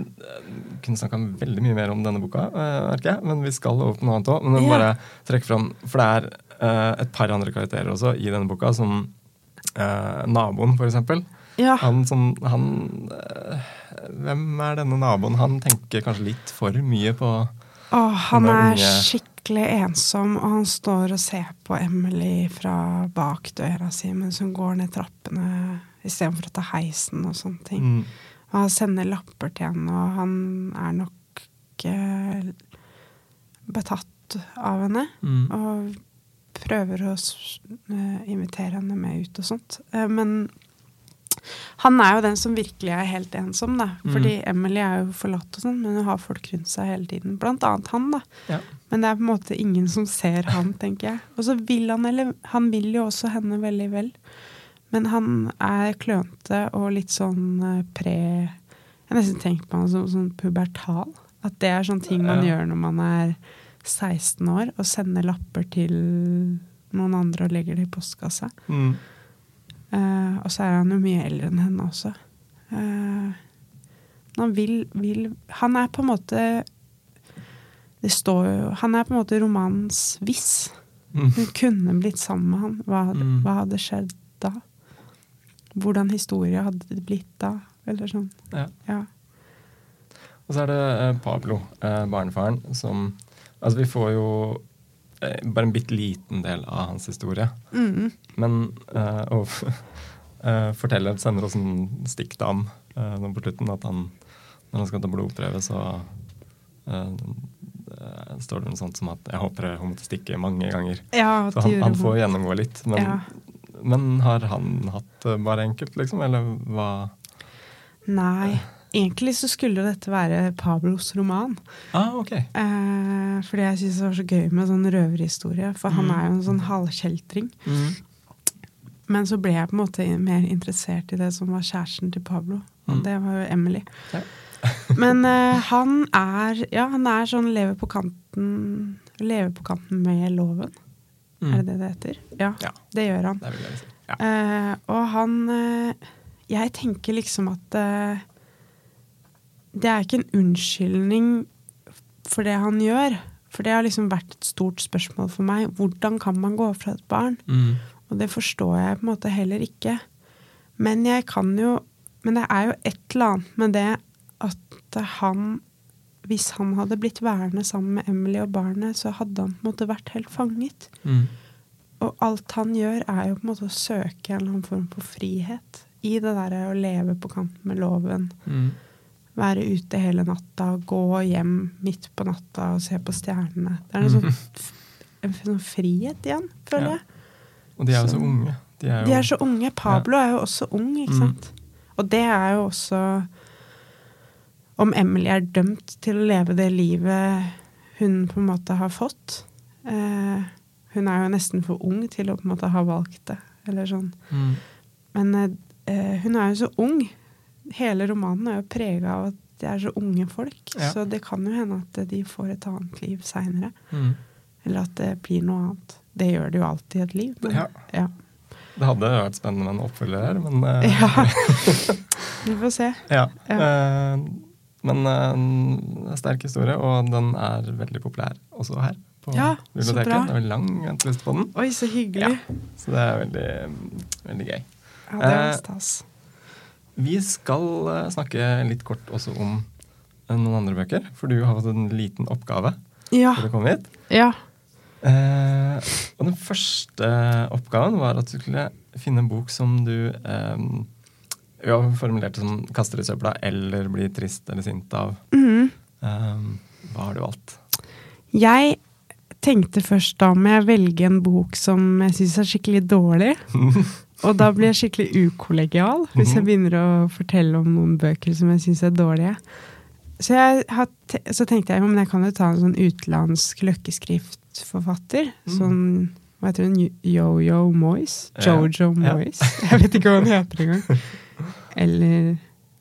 kunne 0.83 0.97
snakka 0.99 1.19
veldig 1.41 1.63
mye 1.63 1.75
mer 1.75 1.91
om 1.91 2.03
denne 2.05 2.21
boka, 2.21 2.51
merker 2.53 3.15
jeg, 3.15 3.23
men 3.25 3.43
vi 3.43 3.51
skal 3.51 3.73
over 3.81 3.95
på 3.99 4.05
noe 4.05 4.17
annet 4.19 4.29
òg. 4.29 4.43
Men 4.45 4.55
jeg 4.61 4.63
må 4.69 4.75
bare 4.79 4.99
trekke 5.27 5.45
fram, 5.49 5.73
for 5.87 5.99
det 5.99 6.31
er 6.61 7.01
et 7.01 7.13
par 7.13 7.31
andre 7.35 7.51
karakterer 7.53 7.91
også 7.91 8.13
i 8.19 8.31
denne 8.31 8.47
boka, 8.49 8.73
som 8.75 9.09
eh, 9.77 10.23
naboen, 10.27 10.77
for 10.77 10.87
eksempel. 10.87 11.25
ja. 11.57 11.77
Han 11.77 12.05
som 12.05 12.35
han, 12.43 13.09
Hvem 14.11 14.61
er 14.61 14.77
denne 14.77 14.99
naboen? 15.01 15.37
Han 15.39 15.61
tenker 15.61 16.03
kanskje 16.05 16.25
litt 16.33 16.51
for 16.55 16.71
mye 16.73 17.13
på 17.17 17.29
Åh, 17.95 18.11
han 18.31 18.45
er 18.47 18.73
unge- 18.75 18.91
skikkelig 19.07 19.31
ensom, 19.53 20.37
og 20.37 20.51
han 20.51 20.67
står 20.67 21.13
og 21.13 21.21
ser 21.21 21.51
på 21.65 21.77
Emily 21.77 22.49
fra 22.49 23.09
bak 23.13 23.51
døra 23.55 23.91
si 23.93 24.13
mens 24.13 24.41
hun 24.41 24.55
går 24.57 24.77
ned 24.81 24.93
trappene 24.93 25.81
istedenfor 26.05 26.49
å 26.49 26.55
ta 26.55 26.65
heisen 26.75 27.25
og 27.29 27.37
sånne 27.37 27.65
ting. 27.65 27.85
mm, 27.85 28.05
Og 28.53 28.59
han 28.59 28.71
sender 28.71 29.05
lapper 29.05 29.51
til 29.51 29.67
henne, 29.67 29.93
og 29.93 30.11
han 30.19 30.73
er 30.77 30.93
nok 30.93 31.45
eh, 31.85 32.51
betatt 33.67 34.37
av 34.57 34.81
henne. 34.87 35.09
mm, 35.23 35.47
Og 35.53 35.95
prøver 36.65 37.03
å 37.09 37.15
eh, 37.15 38.21
invitere 38.31 38.79
henne 38.79 38.97
med 38.97 39.25
ut 39.25 39.39
og 39.39 39.45
sånt. 39.45 39.81
Eh, 39.93 40.09
men 40.09 40.49
han 41.85 42.01
er 42.01 42.15
jo 42.17 42.23
den 42.25 42.37
som 42.41 42.55
virkelig 42.57 42.91
er 42.95 43.05
helt 43.11 43.35
ensom, 43.39 43.77
da. 43.81 43.91
Mm. 44.05 44.13
Fordi 44.15 44.33
Emily 44.47 44.81
er 44.81 45.03
jo 45.05 45.13
forlatt 45.13 45.59
og 45.59 45.65
sånn, 45.67 45.81
men 45.83 45.97
hun 45.99 46.05
har 46.09 46.19
folk 46.23 46.49
rundt 46.53 46.69
seg 46.73 46.89
hele 46.93 47.07
tiden. 47.11 47.37
Blant 47.43 47.65
annet 47.67 47.89
han, 47.93 48.11
da. 48.15 48.21
ja. 48.49 48.61
Men 48.91 49.01
det 49.03 49.09
er 49.11 49.17
på 49.19 49.25
en 49.25 49.31
måte 49.33 49.57
ingen 49.59 49.89
som 49.91 50.07
ser 50.07 50.47
han, 50.55 50.73
tenker 50.79 51.09
jeg. 51.13 51.21
Og 51.37 51.45
så 51.49 51.57
vil 51.67 51.89
han, 51.91 52.05
eller 52.07 52.35
han 52.53 52.69
vil 52.71 52.93
jo 52.95 53.07
også 53.09 53.33
henne 53.35 53.59
veldig 53.63 53.89
vel. 53.93 54.13
Men 54.95 55.09
han 55.11 55.29
er 55.59 55.97
klønete 55.99 56.69
og 56.79 56.93
litt 56.95 57.11
sånn 57.11 57.59
eh, 57.67 57.81
pre 57.99 58.15
Jeg 58.15 59.11
har 59.11 59.19
nesten 59.19 59.41
tenkt 59.43 59.67
på 59.69 59.81
han 59.81 59.89
som 59.91 60.05
sånn 60.09 60.29
pubertal. 60.39 61.11
At 61.45 61.59
det 61.61 61.73
er 61.75 61.83
sånne 61.85 62.07
ting 62.07 62.23
man 62.25 62.45
Ja. 62.45 62.55
gjør 62.55 62.69
når 62.71 62.79
man 62.85 63.01
er 63.05 63.35
16 63.85 64.49
år, 64.49 64.71
og 64.79 64.87
sender 64.87 65.27
lapper 65.27 65.67
til 65.75 65.91
noen 66.95 67.15
andre 67.19 67.45
og 67.49 67.53
legger 67.53 67.77
det 67.77 67.89
i 67.89 67.91
postkassa. 67.91 68.49
Mm. 68.71 68.95
Eh, 69.95 70.37
og 70.43 70.51
så 70.51 70.65
er 70.67 70.79
han 70.81 70.91
jo 70.91 70.99
mye 71.03 71.25
eldre 71.29 71.51
enn 71.53 71.61
henne 71.63 71.85
også. 71.87 72.11
Uh, 72.75 73.35
han 74.41 74.55
vil, 74.57 74.87
vil 74.99 75.29
Han 75.61 75.77
er 75.79 75.91
på 75.93 76.03
en 76.03 76.09
måte 76.09 76.39
Det 78.03 78.11
står 78.11 78.47
jo 78.49 78.71
Han 78.81 78.97
er 78.99 79.05
på 79.07 79.13
en 79.13 79.19
måte 79.21 79.39
romanens 79.39 80.01
hvis. 80.25 80.73
Mm. 81.13 81.29
Hun 81.37 81.51
kunne 81.55 81.95
blitt 82.01 82.19
sammen 82.19 82.49
med 82.51 82.59
han. 82.65 82.75
Hva 82.89 83.03
hadde, 83.13 83.23
Mm. 83.29 83.37
hva 83.45 83.55
hadde 83.61 83.79
skjedd 83.79 84.11
da? 84.43 84.51
Hvordan 85.77 86.11
historie 86.11 86.63
hadde 86.67 86.89
det 86.89 87.05
blitt 87.07 87.31
da? 87.39 87.53
Eller 87.87 88.11
sånn. 88.11 88.31
Ja. 88.53 88.67
Ja. 88.89 89.05
Og 90.49 90.55
så 90.57 90.65
er 90.65 90.67
det 90.73 90.81
eh, 91.05 91.15
Pablo, 91.23 91.61
eh, 91.83 92.05
barnefaren, 92.11 92.59
som 92.75 93.13
Altså, 93.63 93.79
vi 93.79 93.87
får 93.89 94.11
jo 94.13 94.27
bare 95.45 95.67
en 95.69 95.73
bitte 95.75 95.95
liten 95.95 96.43
del 96.45 96.65
av 96.65 96.91
hans 96.93 97.09
historie. 97.11 97.49
Mm. 97.73 98.11
Men 98.41 98.57
uh, 98.95 99.25
og 99.35 99.49
uh, 100.45 100.73
forteller, 100.81 101.19
sender 101.23 101.47
oss 101.49 101.57
en 101.59 101.89
stikk 102.11 102.37
til 102.39 102.47
ham 102.47 102.65
uh, 102.97 103.17
på 103.35 103.45
slutten 103.45 103.73
at 103.75 103.87
han, 103.89 104.07
når 104.71 104.85
han 104.85 104.91
skal 104.91 105.05
ta 105.05 105.11
blodprøve, 105.13 105.61
så 105.63 105.81
eh, 106.91 107.13
eh, 107.95 108.33
står 108.43 108.65
det 108.65 108.73
noe 108.73 108.79
sånt 108.81 108.99
som 108.99 109.13
at 109.13 109.29
'jeg 109.31 109.39
håper 109.39 109.69
jeg 109.69 109.87
måtte 109.87 110.07
stikke 110.09 110.39
mange 110.41 110.67
ganger'. 110.73 110.99
Ja, 111.15 111.51
Så 111.55 111.63
han, 111.63 111.77
han 111.83 111.95
får 111.95 112.19
gjennomgå 112.19 112.57
litt. 112.59 112.83
Men, 112.87 112.99
Ja. 112.99 113.21
men 113.83 114.21
har 114.21 114.41
han 114.51 114.91
hatt 114.91 115.29
bare 115.47 115.63
enkelt, 115.63 115.95
liksom? 115.95 116.23
Eller 116.27 116.43
hva? 116.67 117.11
Nei. 118.07 118.59
Egentlig 118.95 119.33
så 119.37 119.49
skulle 119.51 119.81
jo 119.83 119.87
dette 119.89 120.11
være 120.13 120.53
Pablos 120.57 121.09
roman. 121.19 121.57
Ah, 121.93 122.13
ok. 122.15 122.33
Eh, 122.33 123.39
fordi 123.49 123.63
jeg 123.67 123.79
syns 123.81 123.97
det 123.99 124.05
var 124.07 124.19
så 124.21 124.27
gøy 124.31 124.53
med 124.55 124.69
sånn 124.71 124.87
røverhistorie. 124.95 125.73
For 125.81 125.91
han 125.97 126.11
er 126.15 126.29
jo 126.29 126.35
en 126.37 126.45
sånn 126.47 126.61
halvkjeltring. 126.69 127.49
Men 129.13 129.27
så 129.29 129.37
ble 129.41 129.53
jeg 129.53 129.69
på 129.69 129.77
en 129.77 129.83
måte 129.83 130.07
mer 130.23 130.45
interessert 130.49 131.13
i 131.13 131.19
det 131.21 131.29
som 131.37 131.51
var 131.53 131.65
kjæresten 131.67 132.13
til 132.15 132.23
Pablo. 132.25 132.61
Og 132.89 132.97
Mm. 132.99 133.03
det 133.05 133.17
var 133.23 133.33
jo 133.41 133.47
Emily. 133.53 133.83
Ja. 134.13 134.21
Men 135.03 135.25
eh, 135.25 135.59
han 135.69 136.07
er 136.15 136.65
Ja, 136.73 136.87
han 136.89 137.07
er 137.07 137.27
sånn 137.29 137.53
lever 137.53 137.75
på 137.77 137.87
kanten 137.89 138.99
Lever 139.21 139.51
på 139.55 139.63
kanten 139.63 140.03
med 140.03 140.33
loven. 140.33 140.73
Er 141.45 141.61
det 141.63 141.67
det 141.67 141.79
det 141.79 141.89
heter? 141.91 142.17
Ja, 142.41 142.49
Mm. 142.55 142.63
Ja. 142.63 142.71
det 142.95 143.05
gjør 143.09 143.25
han. 143.25 143.39
Det 143.39 143.79
si. 143.79 143.85
Ja. 144.09 144.15
Eh, 144.21 144.77
og 144.89 145.09
han 145.09 145.49
eh, 145.51 145.95
Jeg 146.49 146.73
tenker 146.73 147.13
liksom 147.15 147.49
at 147.53 147.75
eh, 147.75 148.19
det 149.75 149.91
er 149.91 150.05
ikke 150.05 150.21
en 150.23 150.41
unnskyldning 150.41 151.31
for 152.31 152.47
det 152.47 152.57
han 152.63 152.81
gjør. 152.83 153.19
For 153.55 153.67
det 153.67 153.75
har 153.75 153.85
liksom 153.87 154.11
vært 154.11 154.37
et 154.37 154.49
stort 154.49 154.83
spørsmål 154.83 155.29
for 155.31 155.47
meg. 155.47 155.69
Hvordan 155.79 156.19
kan 156.23 156.39
man 156.41 156.57
gå 156.59 156.71
fra 156.79 156.97
et 156.97 157.05
barn? 157.11 157.37
Mm. 157.47 157.77
Og 158.11 158.19
det 158.21 158.31
forstår 158.33 158.75
jeg 158.79 158.99
på 158.99 159.07
en 159.07 159.13
måte 159.13 159.31
heller 159.33 159.63
ikke. 159.63 159.99
Men 160.77 161.07
jeg 161.07 161.27
kan 161.31 161.57
jo 161.59 161.81
Men 162.25 162.39
det 162.39 162.47
er 162.49 162.63
jo 162.65 162.73
et 162.89 163.01
eller 163.13 163.27
annet 163.27 163.57
med 163.61 163.73
det 163.77 163.97
at 164.41 164.99
han 165.21 165.61
Hvis 166.25 166.51
han 166.57 166.73
hadde 166.75 166.97
blitt 166.97 167.21
værende 167.21 167.65
sammen 167.65 167.95
med 167.95 168.09
Emily 168.09 168.39
og 168.41 168.53
barnet, 168.53 168.97
så 168.97 169.11
hadde 169.11 169.43
han 169.43 169.53
på 169.53 169.61
en 169.61 169.69
måte 169.69 169.89
vært 169.89 170.09
helt 170.15 170.31
fanget. 170.31 170.89
Mm. 171.03 171.27
Og 172.01 172.17
alt 172.25 172.53
han 172.57 172.73
gjør, 172.73 173.03
er 173.05 173.29
jo 173.29 173.35
på 173.35 173.45
en 173.45 173.51
måte 173.51 173.67
å 173.67 173.69
søke 173.69 174.33
en 174.33 174.41
eller 174.41 174.55
annen 174.55 174.65
form 174.65 174.87
for 174.89 175.05
frihet. 175.05 175.83
I 176.01 176.15
det 176.25 176.33
derre 176.33 176.71
å 176.71 176.73
leve 176.73 177.13
på 177.15 177.29
kanten 177.29 177.61
med 177.69 177.77
loven. 177.77 178.31
Mm. 178.49 178.71
Være 179.37 179.65
ute 179.75 179.99
hele 179.99 180.23
natta, 180.25 180.77
gå 180.87 181.01
hjem 181.27 181.55
midt 181.83 182.09
på 182.17 182.25
natta 182.29 182.73
og 182.75 182.81
se 182.85 182.99
på 183.03 183.13
stjernene. 183.13 183.79
Det 183.91 183.99
er 183.99 184.03
en 184.07 184.11
sånn, 184.11 184.37
en 185.27 185.33
sånn 185.41 185.61
frihet 185.61 186.23
igjen, 186.29 186.49
føler 186.71 186.87
Ja. 186.87 186.99
jeg. 186.99 187.01
Og 187.79 187.87
de 187.87 187.93
er 187.93 188.01
jo 188.01 188.07
så 188.07 188.11
Så- 188.19 188.23
unge. 188.23 188.55
De 188.79 188.89
er 188.91 189.01
jo, 189.01 189.07
De 189.07 189.13
er 189.13 189.23
så 189.23 189.37
unge. 189.41 189.71
Pablo 189.75 190.17
er 190.19 190.31
jo 190.31 190.39
også 190.45 190.67
ung, 190.71 190.95
ikke 190.99 191.15
Mm. 191.15 191.19
sant? 191.19 191.53
Og 191.99 192.09
det 192.11 192.21
er 192.23 192.55
jo 192.55 192.67
også 192.69 193.01
Om 194.77 194.93
Emily 194.97 195.29
er 195.31 195.41
dømt 195.41 195.97
til 196.03 196.17
å 196.17 196.27
leve 196.27 196.55
det 196.59 196.73
livet 196.73 197.45
hun 198.01 198.27
på 198.27 198.41
en 198.41 198.47
måte 198.49 198.75
har 198.77 198.89
fått. 198.91 199.45
Eh, 199.87 200.43
hun 200.95 201.09
er 201.09 201.23
jo 201.23 201.29
nesten 201.31 201.63
for 201.63 201.79
ung 201.81 202.09
til 202.11 202.27
å 202.27 202.37
på 202.37 202.43
en 202.45 202.51
måte 202.57 202.71
ha 202.73 202.83
valgt 202.83 203.25
det, 203.31 203.37
eller 203.69 203.87
sånn. 203.87 204.13
Mm. 204.33 204.57
Men 205.15 205.35
eh, 205.87 206.19
hun 206.25 206.35
er 206.35 206.49
jo 206.55 206.67
så 206.67 206.71
ung. 206.83 207.09
Hele 207.73 208.07
romanen 208.11 208.49
er 208.53 208.57
jo 208.61 208.67
prega 208.69 209.15
av 209.19 209.27
at 209.33 209.41
det 209.63 209.69
er 209.71 209.79
så 209.87 209.93
unge 209.97 210.27
folk. 210.29 210.75
Ja. 210.77 210.91
Så 210.93 211.05
det 211.09 211.23
kan 211.25 211.45
jo 211.47 211.53
hende 211.55 211.83
at 211.83 212.09
de 212.11 212.21
får 212.29 212.51
et 212.57 212.67
annet 212.69 213.01
liv 213.03 213.23
seinere. 213.25 213.71
Mm. 213.91 214.11
Eller 214.67 214.81
at 214.83 214.95
det 214.99 215.13
blir 215.23 215.43
noe 215.47 215.71
annet. 215.71 215.97
Det 216.15 216.29
gjør 216.33 216.51
det 216.53 216.59
jo 216.61 216.67
alltid 216.67 217.01
i 217.01 217.05
et 217.05 217.15
liv. 217.15 217.35
Men, 217.43 217.53
Ja. 217.57 217.67
ja. 217.93 218.07
Det 218.75 218.89
hadde 218.89 219.07
vært 219.07 219.37
spennende 219.39 219.65
med 219.69 219.77
en 219.77 219.85
oppfølger 219.87 220.25
her, 220.27 220.39
men 220.43 220.65
uh, 220.67 220.83
Ja. 220.91 221.25
Vi 222.49 222.57
får 222.59 222.71
se. 222.75 222.89
ja. 223.11 223.29
Ja. 223.49 223.59
Uh, 223.59 224.25
men 224.85 225.07
uh, 225.07 225.33
en 225.33 226.17
sterk 226.21 226.43
historie, 226.45 226.75
og 226.77 227.07
den 227.09 227.31
er 227.41 227.71
veldig 227.79 228.03
populær 228.05 228.35
også 228.53 228.77
her 228.83 228.97
på 229.25 229.33
Ja, 229.33 229.55
så 229.57 229.79
biblioteket. 229.79 230.11
Det 230.11 230.35
er 230.35 230.35
veldig 230.41 230.51
lang 230.51 230.67
venteliste 230.85 231.25
på 231.25 231.33
den, 231.39 231.47
Oi, 231.57 231.71
så 231.73 231.87
hyggelig. 231.89 232.35
så 232.77 232.93
det 232.93 233.01
er 233.07 233.23
veldig, 233.23 233.47
veldig 234.27 234.49
gøy. 234.51 234.59
Ja, 235.07 235.21
det 235.23 235.31
er 235.39 235.55
stas. 235.63 235.93
Vi 236.97 237.19
skal 237.25 237.89
eh, 237.91 238.09
snakke 238.15 238.49
litt 238.69 238.85
kort 238.87 239.09
også 239.15 239.35
om 239.41 239.57
eh, 240.29 240.37
noen 240.37 240.61
andre 240.63 240.75
bøker, 240.85 241.07
for 241.19 241.29
du 241.33 241.41
har 241.45 241.57
fått 241.59 241.71
en 241.73 241.89
liten 241.91 242.29
oppgave 242.31 242.75
Ja. 243.13 243.35
for 243.35 243.49
å 243.49 243.53
komme 243.59 243.75
hit. 243.77 243.87
ja. 244.11 244.33
Eh, 245.05 245.77
og 246.17 246.25
den 246.31 246.37
første 246.41 247.09
oppgaven 247.53 247.99
var 248.01 248.17
at 248.17 248.31
du 248.31 248.39
skulle 248.39 248.71
finne 248.97 249.21
en 249.21 249.29
bok 249.29 249.51
som 249.53 249.83
du 249.85 250.09
eh, 250.09 250.63
ja, 251.67 251.77
formulerte 252.01 252.41
som 252.41 252.63
'kaster 252.73 253.01
i 253.01 253.05
søpla' 253.05 253.35
eller 253.43 253.89
'blir 253.89 254.09
trist 254.15 254.49
eller 254.49 254.63
sint 254.63 254.89
av'. 254.97 255.15
Mhm. 255.35 255.71
Eh, 256.03 256.41
hva 256.95 257.05
har 257.05 257.15
du 257.15 257.21
valgt? 257.21 257.59
Jeg 258.33 258.79
tenkte 259.43 259.83
først 259.85 260.17
da 260.19 260.33
må 260.33 260.49
jeg 260.57 260.67
velge 260.67 261.05
en 261.05 261.21
bok 261.21 261.55
som 261.55 262.01
jeg 262.01 262.13
syns 262.15 262.39
er 262.39 262.45
skikkelig 262.49 262.87
dårlig. 262.89 263.37
Og 264.23 264.37
da 264.39 264.51
blir 264.55 264.71
jeg 264.71 264.79
skikkelig 264.79 265.27
ukollegial 265.29 266.05
hvis 266.15 266.37
jeg 266.37 266.47
begynner 266.47 266.77
å 266.79 266.87
fortelle 267.13 267.59
om 267.59 267.67
noen 267.75 267.97
bøker 268.01 268.37
som 268.37 268.53
jeg 268.55 268.63
syns 268.63 268.85
er 268.87 268.95
dårlige. 268.95 269.35
Så, 270.23 270.37
jeg 270.39 270.63
har 270.71 270.87
så 271.35 271.45
tenkte 271.45 271.75
jeg 271.75 271.83
men 271.83 271.99
jeg 271.99 272.09
kan 272.13 272.23
jo 272.25 272.31
ta 272.33 272.53
en 272.53 272.61
sånn 272.63 272.77
utenlandsk 272.79 273.65
løkkeskriftforfatter. 273.67 275.33
Sånn 275.51 275.81
hva 276.45 276.51
heter 276.53 276.67
hun? 276.69 276.79
Yo-Yo 277.09 277.59
Moyes? 277.73 278.31
Ja. 278.37 278.53
Jojo 278.53 278.91
Ja. 279.01 279.15
Moyes? 279.17 279.39
Jeg 279.71 279.81
vet 279.81 279.95
ikke 279.97 280.11
hva 280.13 280.19
hun 280.21 280.29
heter 280.29 280.61
engang. 280.61 280.99
Eller 281.81 282.35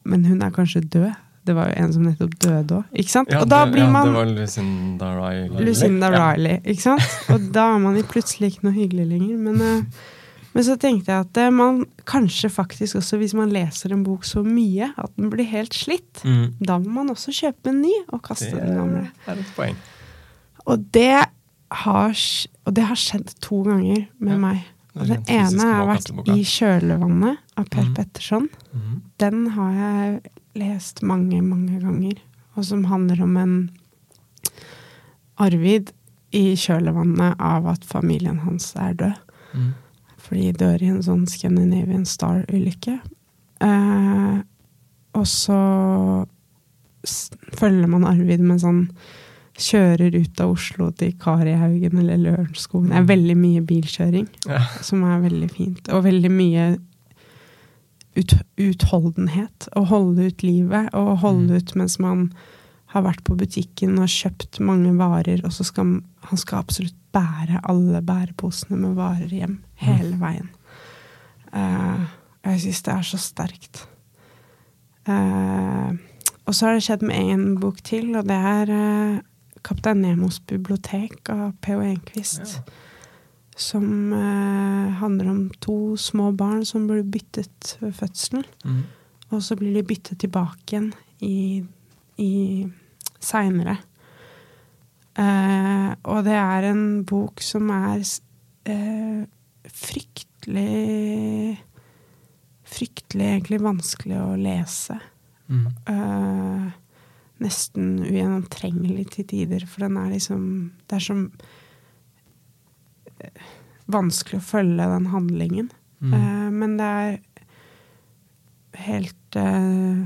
Men 0.03 0.25
hun 0.27 0.41
er 0.43 0.51
kanskje 0.51 0.81
død. 0.83 1.13
Det 1.47 1.55
var 1.55 1.69
jo 1.71 1.77
en 1.79 1.93
som 1.95 2.03
nettopp 2.03 2.33
døde 2.43 2.75
òg. 2.81 2.89
Ikke 2.99 3.11
sant? 3.11 3.31
Ja, 3.31 3.39
og 3.43 3.47
da 3.51 3.61
det, 3.67 3.85
man 3.91 4.07
ja, 4.07 4.11
det 4.11 4.17
var 4.17 4.33
Lucinda 4.35 5.09
Riley. 5.15 5.63
Lucinda 5.67 6.09
Ja. 6.11 6.19
Riley, 6.33 6.59
ikke 6.63 6.83
sant? 6.83 7.15
Og 7.31 7.47
da 7.55 7.65
er 7.75 7.79
man 7.83 7.97
plutselig 8.11 8.51
ikke 8.51 8.67
noe 8.67 8.75
hyggelig 8.75 9.07
lenger. 9.09 9.39
Men, 9.47 9.61
eh, 9.61 10.03
men 10.53 10.63
så 10.63 10.75
tenkte 10.77 11.11
jeg 11.11 11.25
at 11.25 11.37
eh, 11.41 11.49
man 11.49 11.85
kanskje 12.05 12.49
faktisk 12.53 12.95
også, 12.99 13.17
hvis 13.17 13.33
man 13.33 13.49
leser 13.53 13.93
en 13.93 14.03
bok 14.05 14.23
så 14.27 14.43
mye 14.45 14.91
at 14.97 15.15
den 15.17 15.29
blir 15.33 15.45
helt 15.49 15.73
slitt, 15.73 16.21
Mm. 16.23 16.53
da 16.61 16.77
må 16.79 17.01
man 17.01 17.09
også 17.09 17.33
kjøpe 17.33 17.69
en 17.69 17.81
ny 17.81 17.93
og 18.13 18.21
kaste 18.23 18.51
Det 18.51 18.61
den 18.61 18.77
gamle. 18.77 19.07
Det 19.25 19.33
er 19.33 19.39
et 19.41 19.55
poeng. 19.55 19.75
Og 20.65 20.91
det 20.93 21.25
har, 21.71 22.13
og 22.65 22.73
det 22.73 22.83
har 22.85 22.95
skjedd 22.95 23.33
to 23.41 23.63
ganger 23.63 24.07
med 24.19 24.31
Ja. 24.33 24.37
meg. 24.37 24.63
Og 24.95 25.07
den 25.07 25.23
ene 25.27 25.59
har 25.59 25.79
jeg 25.79 25.87
vært 25.89 26.27
i 26.37 26.43
'Kjølvannet' 26.43 27.37
av 27.57 27.69
Per 27.69 27.83
mm. 27.83 27.93
Petterson. 27.95 28.49
Mm. 28.73 29.01
Den 29.17 29.47
har 29.47 29.71
jeg 29.73 30.21
lest 30.55 31.01
mange, 31.01 31.41
mange 31.41 31.79
ganger. 31.81 32.13
Og 32.55 32.63
som 32.65 32.83
handler 32.83 33.23
om 33.23 33.37
en 33.37 33.71
Arvid 35.39 35.91
i 36.31 36.53
kjølvannet 36.55 37.35
av 37.41 37.65
at 37.67 37.85
familien 37.85 38.39
hans 38.45 38.75
er 38.79 38.93
død. 38.93 39.13
Mm. 39.53 39.73
Fordi 40.33 40.49
de 40.49 40.57
dør 40.57 40.81
i 40.81 40.87
en 40.89 41.03
sånn 41.05 41.27
Scandinavian 41.29 42.07
Star-ulykke. 42.09 42.95
Eh, 43.61 44.37
og 45.13 45.27
så 45.29 45.57
følger 47.53 47.85
man 47.91 48.07
Arvid 48.09 48.41
med 48.41 48.63
sånn 48.63 48.87
Kjører 49.53 50.15
ut 50.17 50.39
av 50.41 50.55
Oslo 50.55 50.87
til 50.97 51.11
Karihaugen 51.21 51.99
eller 52.01 52.17
Lørenskog. 52.17 52.87
Det 52.89 52.95
er 52.97 53.03
veldig 53.05 53.35
mye 53.37 53.61
bilkjøring 53.61 54.25
Ja. 54.49 54.63
som 54.81 55.03
er 55.05 55.19
veldig 55.21 55.49
fint. 55.53 55.89
Og 55.93 56.01
veldig 56.07 56.31
mye 56.33 56.63
ut, 58.17 58.33
utholdenhet. 58.57 59.67
Å 59.77 59.85
holde 59.85 60.25
ut 60.31 60.41
livet, 60.41 60.89
og 60.95 61.19
holde 61.19 61.53
Mm. 61.53 61.57
ut 61.57 61.75
mens 61.75 61.99
man 61.99 62.33
har 62.87 63.03
vært 63.03 63.23
på 63.23 63.37
butikken 63.37 63.99
og 63.99 64.07
kjøpt 64.09 64.59
mange 64.59 64.97
varer, 64.97 65.45
og 65.45 65.51
så 65.51 65.63
skal 65.63 66.01
han 66.23 66.37
skal 66.37 66.63
absolutt 66.63 66.95
bære 67.13 67.61
alle 67.69 68.01
bæreposene 68.05 68.77
med 68.79 68.95
varer 68.97 69.31
hjem 69.31 69.59
hele 69.83 70.17
veien. 70.21 70.49
Uh, 71.53 72.07
jeg 72.43 72.63
syns 72.63 72.81
det 72.85 72.93
er 72.93 73.05
så 73.07 73.19
sterkt. 73.21 73.83
Uh, 75.07 75.93
og 76.45 76.55
så 76.55 76.67
har 76.67 76.77
det 76.77 76.85
skjedd 76.85 77.05
med 77.07 77.33
en 77.33 77.45
bok 77.61 77.83
til, 77.85 78.15
og 78.17 78.25
det 78.27 78.39
er 78.39 78.71
uh, 78.71 79.21
'Kaptein 79.63 80.01
Nemos 80.03 80.41
bibliotek' 80.43 81.29
av 81.31 81.53
P.O. 81.61 81.79
Enquist. 81.81 82.57
Ja. 82.57 82.61
Som 83.57 84.11
uh, 84.11 84.91
handler 84.99 85.29
om 85.29 85.51
to 85.61 85.95
små 85.97 86.31
barn 86.31 86.65
som 86.65 86.87
blir 86.87 87.03
byttet 87.03 87.77
ved 87.79 87.93
fødselen. 87.93 88.43
Mm. 88.65 88.83
Og 89.29 89.43
så 89.43 89.55
blir 89.55 89.73
de 89.73 89.83
byttet 89.87 90.19
tilbake 90.19 90.59
igjen 90.67 90.93
i, 91.21 91.63
i 92.17 92.67
seinere. 93.19 93.77
Eh, 95.19 95.89
og 96.09 96.23
det 96.25 96.37
er 96.39 96.69
en 96.71 96.85
bok 97.05 97.43
som 97.45 97.69
er 97.73 98.01
eh, 98.69 99.25
fryktelig 99.69 101.59
Fryktelig 102.73 103.25
egentlig 103.27 103.59
vanskelig 103.61 104.15
å 104.17 104.31
lese. 104.39 104.95
Mm. 105.45 105.67
Eh, 105.91 106.63
nesten 107.43 107.91
ugjennomtrengelig 108.01 109.05
til 109.13 109.27
tider, 109.29 109.67
for 109.69 109.85
den 109.85 109.99
er 110.01 110.09
liksom 110.15 110.47
Det 110.89 110.97
er 110.97 111.05
som 111.05 111.27
vanskelig 113.93 114.39
å 114.39 114.47
følge 114.47 114.89
den 114.89 115.07
handlingen. 115.13 115.69
Mm. 116.01 116.13
Eh, 116.17 116.49
men 116.55 116.75
det 116.79 116.89
er 117.03 117.19
helt 118.87 119.37
eh, 119.39 120.03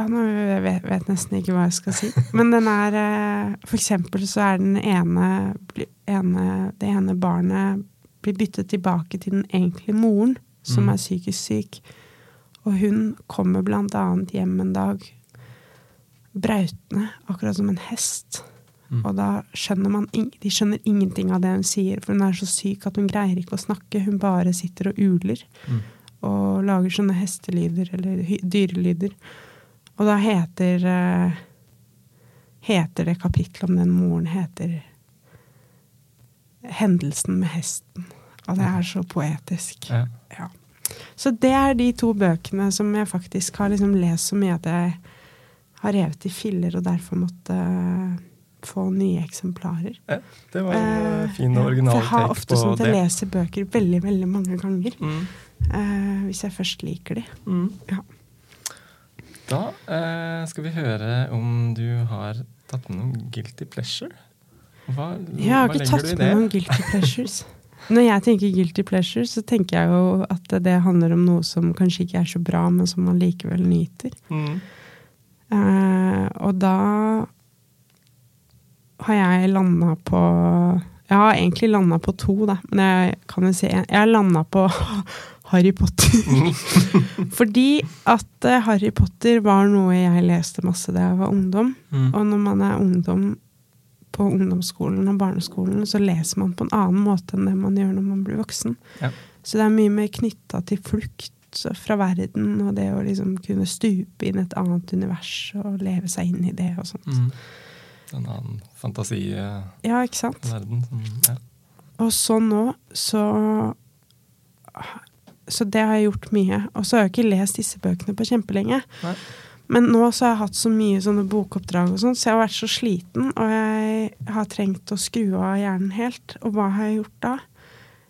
Ja, 0.00 0.06
nå 0.08 0.22
vet 0.64 0.86
jeg 0.88 1.02
nesten 1.10 1.36
ikke 1.40 1.52
hva 1.52 1.66
jeg 1.68 1.76
skal 1.76 1.92
si. 1.98 2.08
Men 2.32 2.50
den 2.54 2.68
er 2.72 2.94
eh, 2.96 3.54
For 3.68 3.76
eksempel 3.76 4.24
så 4.30 4.40
er 4.46 4.58
den 4.62 4.76
ene, 4.80 5.54
ene 6.08 6.44
Det 6.80 6.88
ene 6.88 7.14
barnet 7.20 7.84
blir 8.24 8.36
byttet 8.36 8.68
tilbake 8.72 9.18
til 9.20 9.32
den 9.38 9.44
egentlige 9.52 9.94
moren, 9.96 10.36
som 10.62 10.84
Mm. 10.84 10.92
er 10.92 10.96
psykisk 11.00 11.40
syk. 11.40 11.80
Og 12.66 12.74
hun 12.80 13.16
kommer 13.28 13.62
blant 13.64 13.94
annet 13.96 14.30
hjem 14.36 14.58
en 14.60 14.72
dag 14.76 15.00
brautende, 16.36 17.08
akkurat 17.28 17.56
som 17.56 17.68
en 17.72 17.78
hest. 17.90 18.42
Mm. 18.90 19.04
Og 19.06 19.14
da 19.16 19.28
skjønner 19.54 19.90
man 19.94 20.06
de 20.12 20.50
skjønner 20.50 20.80
ingenting 20.84 21.30
av 21.32 21.40
det 21.44 21.52
hun 21.54 21.64
sier, 21.66 22.00
for 22.02 22.12
hun 22.12 22.22
er 22.26 22.32
så 22.36 22.46
syk 22.50 22.86
at 22.86 22.96
hun 22.98 23.08
greier 23.10 23.38
ikke 23.38 23.56
å 23.56 23.62
snakke. 23.64 24.02
Hun 24.04 24.18
bare 24.18 24.52
sitter 24.54 24.90
og 24.92 24.98
uler 24.98 25.42
Mm. 25.68 25.80
og 26.22 26.64
lager 26.64 26.90
sånne 26.90 27.14
hestelyder 27.16 27.94
eller 27.94 28.20
dyrelyder. 28.42 29.14
Og 30.00 30.08
da 30.08 30.16
heter 30.20 30.86
eh, 30.88 31.40
Heter 32.60 33.08
det 33.08 33.20
kapittelet 33.22 33.70
om 33.70 33.76
den 33.78 33.92
moren 33.92 34.26
heter 34.28 34.82
'Hendelsen 36.60 37.38
med 37.40 37.48
hesten'. 37.48 38.04
Og 38.48 38.58
det 38.58 38.66
er 38.66 38.82
så 38.84 39.02
poetisk. 39.02 39.88
Ja. 39.88 40.06
Ja. 40.36 40.48
Så 41.16 41.30
det 41.30 41.52
er 41.56 41.74
de 41.74 41.92
to 41.92 42.12
bøkene 42.12 42.70
som 42.72 42.94
jeg 42.94 43.08
faktisk 43.08 43.56
har 43.56 43.70
liksom 43.72 43.94
lest 43.96 44.28
så 44.28 44.36
mye 44.36 44.58
at 44.58 44.66
jeg 44.66 44.92
har 45.80 45.96
revet 45.96 46.26
i 46.26 46.32
filler 46.32 46.76
og 46.76 46.84
derfor 46.84 47.16
måtte 47.16 47.56
eh, 47.56 48.18
få 48.66 48.90
nye 48.92 49.24
eksemplarer. 49.24 49.96
Det 50.52 50.62
var 50.62 50.74
en 50.74 50.80
Eh, 50.80 51.22
eh, 51.22 51.30
fin 51.36 51.52
ja, 51.54 51.60
og 51.60 51.66
original 51.66 51.94
For 51.94 52.00
jeg 52.00 52.10
har 52.10 52.30
ofte 52.30 52.56
sånn 52.56 52.72
at 52.74 52.84
jeg 52.84 52.94
leser 52.94 53.26
bøker 53.26 53.64
veldig, 53.64 54.02
veldig 54.02 54.28
mange 54.28 54.56
ganger. 54.60 54.96
Mm. 55.00 55.26
Uh, 55.60 56.24
hvis 56.24 56.44
jeg 56.44 56.52
først 56.52 56.82
liker 56.82 57.20
de. 57.20 57.24
Mm. 57.46 57.72
Ja. 57.90 57.98
Da 59.50 59.60
eh, 59.90 60.42
skal 60.50 60.66
vi 60.68 60.74
høre 60.74 61.14
om 61.34 61.72
du 61.74 61.86
har 62.10 62.42
tatt 62.70 62.86
med 62.88 63.00
noen 63.00 63.30
guilty 63.34 63.66
pleasure. 63.66 64.12
Hva, 64.90 65.14
Jeg 65.38 65.54
har 65.54 65.72
ikke 65.72 65.88
tatt 65.90 66.12
med 66.14 66.28
noen 66.28 66.50
guilty 66.52 66.84
pleasures. 66.92 67.40
Når 67.90 68.04
jeg 68.06 68.24
tenker 68.26 68.52
guilty 68.54 68.84
pleasure, 68.86 69.26
så 69.26 69.42
tenker 69.46 69.80
jeg 69.80 69.90
jo 69.90 70.26
at 70.30 70.54
det 70.62 70.76
handler 70.84 71.16
om 71.16 71.24
noe 71.26 71.46
som 71.46 71.72
kanskje 71.74 72.04
ikke 72.06 72.20
er 72.20 72.28
så 72.30 72.42
bra, 72.44 72.66
men 72.70 72.86
som 72.86 73.06
man 73.08 73.18
likevel 73.18 73.64
nyter. 73.66 74.14
Mm. 74.30 74.60
Eh, 75.50 76.26
og 76.46 76.60
da 76.62 76.76
har 79.00 79.16
jeg 79.16 79.50
landa 79.50 79.96
på 80.06 80.20
Jeg 81.10 81.18
har 81.18 81.34
egentlig 81.34 81.72
landa 81.72 81.98
på 81.98 82.12
to, 82.14 82.34
da. 82.46 82.60
Men 82.70 82.84
jeg 82.86 83.14
kan 83.26 83.48
jo 83.48 83.52
si 83.56 83.66
en. 83.66 83.86
Jeg 83.88 83.98
har 83.98 84.06
landa 84.06 84.44
på 84.46 84.68
Harry 85.50 85.72
Potter. 85.76 86.10
Fordi 87.38 87.80
at 88.10 88.46
eh, 88.48 88.60
Harry 88.66 88.90
Potter 88.94 89.40
var 89.44 89.66
noe 89.70 89.94
jeg 89.96 90.24
leste 90.26 90.62
masse 90.66 90.92
da 90.94 91.08
jeg 91.10 91.18
var 91.20 91.32
ungdom. 91.34 91.72
Mm. 91.90 92.10
Og 92.14 92.26
når 92.30 92.42
man 92.44 92.62
er 92.66 92.76
ungdom 92.80 93.24
på 94.14 94.26
ungdomsskolen 94.26 95.06
og 95.10 95.18
barneskolen, 95.20 95.84
så 95.86 96.00
leser 96.02 96.40
man 96.42 96.54
på 96.58 96.66
en 96.66 96.72
annen 96.76 97.02
måte 97.06 97.36
enn 97.38 97.46
det 97.46 97.54
man 97.58 97.76
gjør 97.78 97.92
når 97.96 98.06
man 98.08 98.24
blir 98.26 98.40
voksen. 98.42 98.74
Ja. 99.02 99.10
Så 99.42 99.58
det 99.60 99.66
er 99.68 99.74
mye 99.76 99.92
mer 99.94 100.08
knytta 100.12 100.60
til 100.68 100.80
flukt 100.84 101.30
fra 101.80 101.96
verden, 101.98 102.60
og 102.62 102.76
det 102.76 102.88
å 102.94 103.00
liksom 103.02 103.32
kunne 103.42 103.66
stupe 103.66 104.28
inn 104.28 104.38
et 104.38 104.52
annet 104.58 104.92
univers 104.94 105.30
og 105.58 105.80
leve 105.82 106.06
seg 106.10 106.30
inn 106.30 106.44
i 106.46 106.52
det 106.54 106.72
og 106.78 106.86
sånt. 106.92 107.08
Mm. 107.10 107.30
En 108.18 108.26
annen 108.26 108.60
fantasiverden. 108.78 109.66
Ja, 109.86 110.02
ikke 110.06 110.18
sant? 110.24 110.46
som- 110.46 110.82
Ja. 111.28 111.36
Og 112.00 112.12
så 112.16 112.38
nå, 112.40 112.62
så 112.96 113.20
Så 115.50 115.66
det 115.68 115.82
har 115.84 115.98
jeg 115.98 116.08
gjort 116.10 116.30
mye. 116.36 116.62
Og 116.74 116.86
så 116.86 116.96
har 116.96 117.06
jeg 117.06 117.12
ikke 117.14 117.28
lest 117.30 117.60
disse 117.60 117.78
bøkene 117.82 118.14
på 118.16 118.26
kjempelenge. 118.30 118.80
Nei. 119.04 119.14
Men 119.70 119.86
nå 119.92 120.08
så 120.10 120.24
har 120.26 120.32
jeg 120.34 120.40
hatt 120.40 120.56
så 120.58 120.70
mye 120.74 120.98
sånne 121.04 121.22
bokoppdrag 121.30 121.92
og 121.94 122.00
sånt, 122.02 122.18
så 122.18 122.26
jeg 122.30 122.34
har 122.34 122.40
vært 122.42 122.56
så 122.56 122.68
sliten, 122.72 123.28
og 123.38 123.52
jeg 123.54 124.32
har 124.34 124.48
trengt 124.50 124.90
å 124.90 124.96
skru 124.98 125.28
av 125.38 125.60
hjernen 125.60 125.92
helt. 125.94 126.34
Og 126.42 126.56
hva 126.56 126.66
har 126.74 126.88
jeg 126.88 126.96
gjort 126.96 127.20
da? 127.22 127.34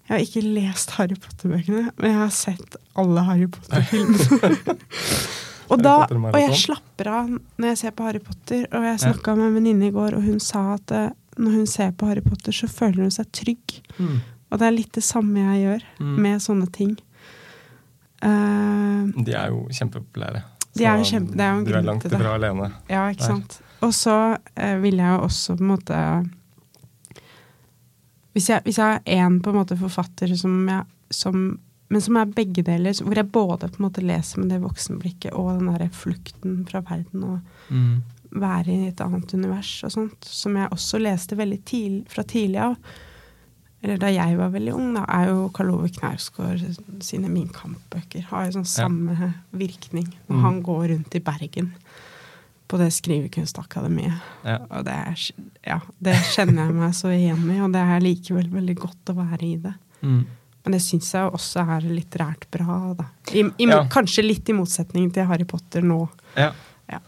Jeg 0.08 0.14
har 0.14 0.24
ikke 0.24 0.42
lest 0.56 0.94
Harry 0.96 1.18
Potter-bøkene, 1.20 1.82
men 2.00 2.08
jeg 2.10 2.16
har 2.18 2.32
sett 2.34 2.78
alle 2.98 3.26
Harry 3.28 3.46
Potter-filmene. 3.52 4.78
og, 5.70 5.76
da, 5.84 5.92
og 6.08 6.38
jeg 6.40 6.56
slapper 6.64 7.10
av 7.12 7.28
når 7.30 7.68
jeg 7.74 7.78
ser 7.84 7.94
på 7.94 8.08
Harry 8.08 8.22
Potter. 8.24 8.64
Og 8.72 8.88
jeg 8.88 9.02
snakka 9.04 9.36
med 9.38 9.50
en 9.50 9.58
venninne 9.60 9.90
i 9.90 9.94
går, 9.94 10.16
og 10.18 10.24
hun 10.26 10.40
sa 10.42 10.64
at 10.78 10.96
eh, 10.96 11.12
når 11.38 11.60
hun 11.60 11.68
ser 11.70 11.92
på 11.92 12.08
Harry 12.10 12.24
Potter, 12.24 12.56
så 12.56 12.66
føler 12.72 13.04
hun 13.04 13.14
seg 13.14 13.28
trygg. 13.36 13.76
Mm. 14.00 14.16
Og 14.50 14.58
det 14.58 14.66
er 14.66 14.74
litt 14.80 14.96
det 14.96 15.04
samme 15.06 15.44
jeg 15.44 15.62
gjør 15.66 15.86
Mm. 16.00 16.16
med 16.24 16.42
sånne 16.42 16.66
ting. 16.74 16.96
Eh, 18.22 19.24
De 19.24 19.32
er 19.34 19.48
jo 19.50 19.66
kjempepopulære. 19.72 20.42
De 20.76 20.84
er 20.86 20.98
jo 21.00 21.04
kjempe- 21.04 21.32
det 21.36 21.40
er 21.40 21.52
jo 21.54 21.58
en 21.58 21.64
du 21.64 21.72
er 21.74 21.82
langt 21.82 22.04
ifra 22.04 22.34
alene. 22.36 22.72
ja, 22.88 23.08
ikke 23.10 23.18
Der. 23.18 23.26
sant. 23.26 23.60
Og 23.82 23.92
så 23.96 24.36
eh, 24.56 24.76
vil 24.82 24.96
jeg 24.96 25.08
jo 25.16 25.24
også 25.24 25.56
på 25.56 25.60
en 25.64 25.68
måte 25.76 26.30
Hvis 28.34 28.48
jeg, 28.48 28.62
hvis 28.62 28.78
jeg 28.78 29.00
er 29.06 29.26
én 29.26 29.40
på 29.42 29.50
en 29.50 29.56
måte 29.58 29.76
forfatter 29.78 30.30
som 30.38 30.68
jeg 30.68 30.84
som, 31.10 31.58
Men 31.90 32.00
som 32.00 32.16
er 32.20 32.24
begge 32.30 32.62
deler, 32.62 32.92
hvor 33.02 33.16
jeg 33.18 33.32
både 33.32 33.66
på 33.68 33.80
en 33.80 33.86
måte 33.88 34.02
leser 34.06 34.38
med 34.38 34.50
det 34.52 34.60
voksenblikket 34.62 35.32
og 35.34 35.56
den 35.58 35.66
derre 35.72 35.88
flukten 35.90 36.60
fra 36.68 36.80
verden 36.86 37.24
og 37.24 37.40
Mm. 37.70 38.02
være 38.32 38.66
i 38.68 38.88
et 38.88 39.00
annet 39.00 39.34
univers 39.34 39.82
og 39.84 39.90
sånt, 39.90 40.24
som 40.24 40.54
jeg 40.56 40.68
også 40.70 41.00
leste 41.02 41.36
veldig 41.36 41.64
tidlig, 41.64 42.04
fra 42.08 42.22
tidlig 42.22 42.58
av. 42.60 42.76
Eller 43.82 43.96
da 43.96 44.10
jeg 44.12 44.36
var 44.36 44.50
veldig 44.52 44.74
ung, 44.76 44.90
da, 44.94 45.06
er 45.08 45.30
jo 45.30 45.48
Karl 45.56 45.70
Ove 45.72 45.88
Knausgård 45.88 46.60
sine 47.02 47.30
Min 47.32 47.48
Kamp-bøker. 47.48 48.26
Har 48.28 48.44
jo 48.50 48.58
sånn 48.58 48.66
samme 48.68 49.30
virkning. 49.56 50.10
Når 50.28 50.36
Mm. 50.36 50.42
han 50.44 50.62
går 50.62 50.82
rundt 50.92 51.14
i 51.16 51.20
Bergen 51.24 51.70
på 52.68 52.78
det 52.78 52.90
skrivekunstakademiet. 52.92 54.20
Ja. 54.44 54.58
Og 54.70 54.84
det, 54.84 54.92
er, 54.92 55.24
ja, 55.66 55.78
det 55.98 56.14
kjenner 56.34 56.66
jeg 56.68 56.74
meg 56.76 56.92
så 56.94 57.08
igjen 57.14 57.48
i, 57.50 57.56
og 57.64 57.72
det 57.72 57.80
er 57.82 58.04
likevel 58.04 58.50
veldig 58.52 58.76
godt 58.78 59.12
å 59.12 59.16
være 59.16 59.42
i 59.48 59.56
det. 59.64 59.72
Mm. 60.02 60.20
Men 60.64 60.72
det 60.76 60.82
syns 60.84 61.08
jeg 61.14 61.32
også 61.32 61.64
er 61.64 61.80
litterært 61.88 62.44
bra, 62.52 62.94
da. 62.98 63.06
I, 63.32 63.46
i, 63.58 63.66
Ja. 63.66 63.80
Kanskje 63.88 64.22
litt 64.26 64.48
i 64.48 64.52
motsetning 64.52 65.08
til 65.12 65.24
Harry 65.26 65.44
Potter 65.48 65.80
nå. 65.82 66.02
Ja. 66.36 66.52
Ja. 66.92 67.00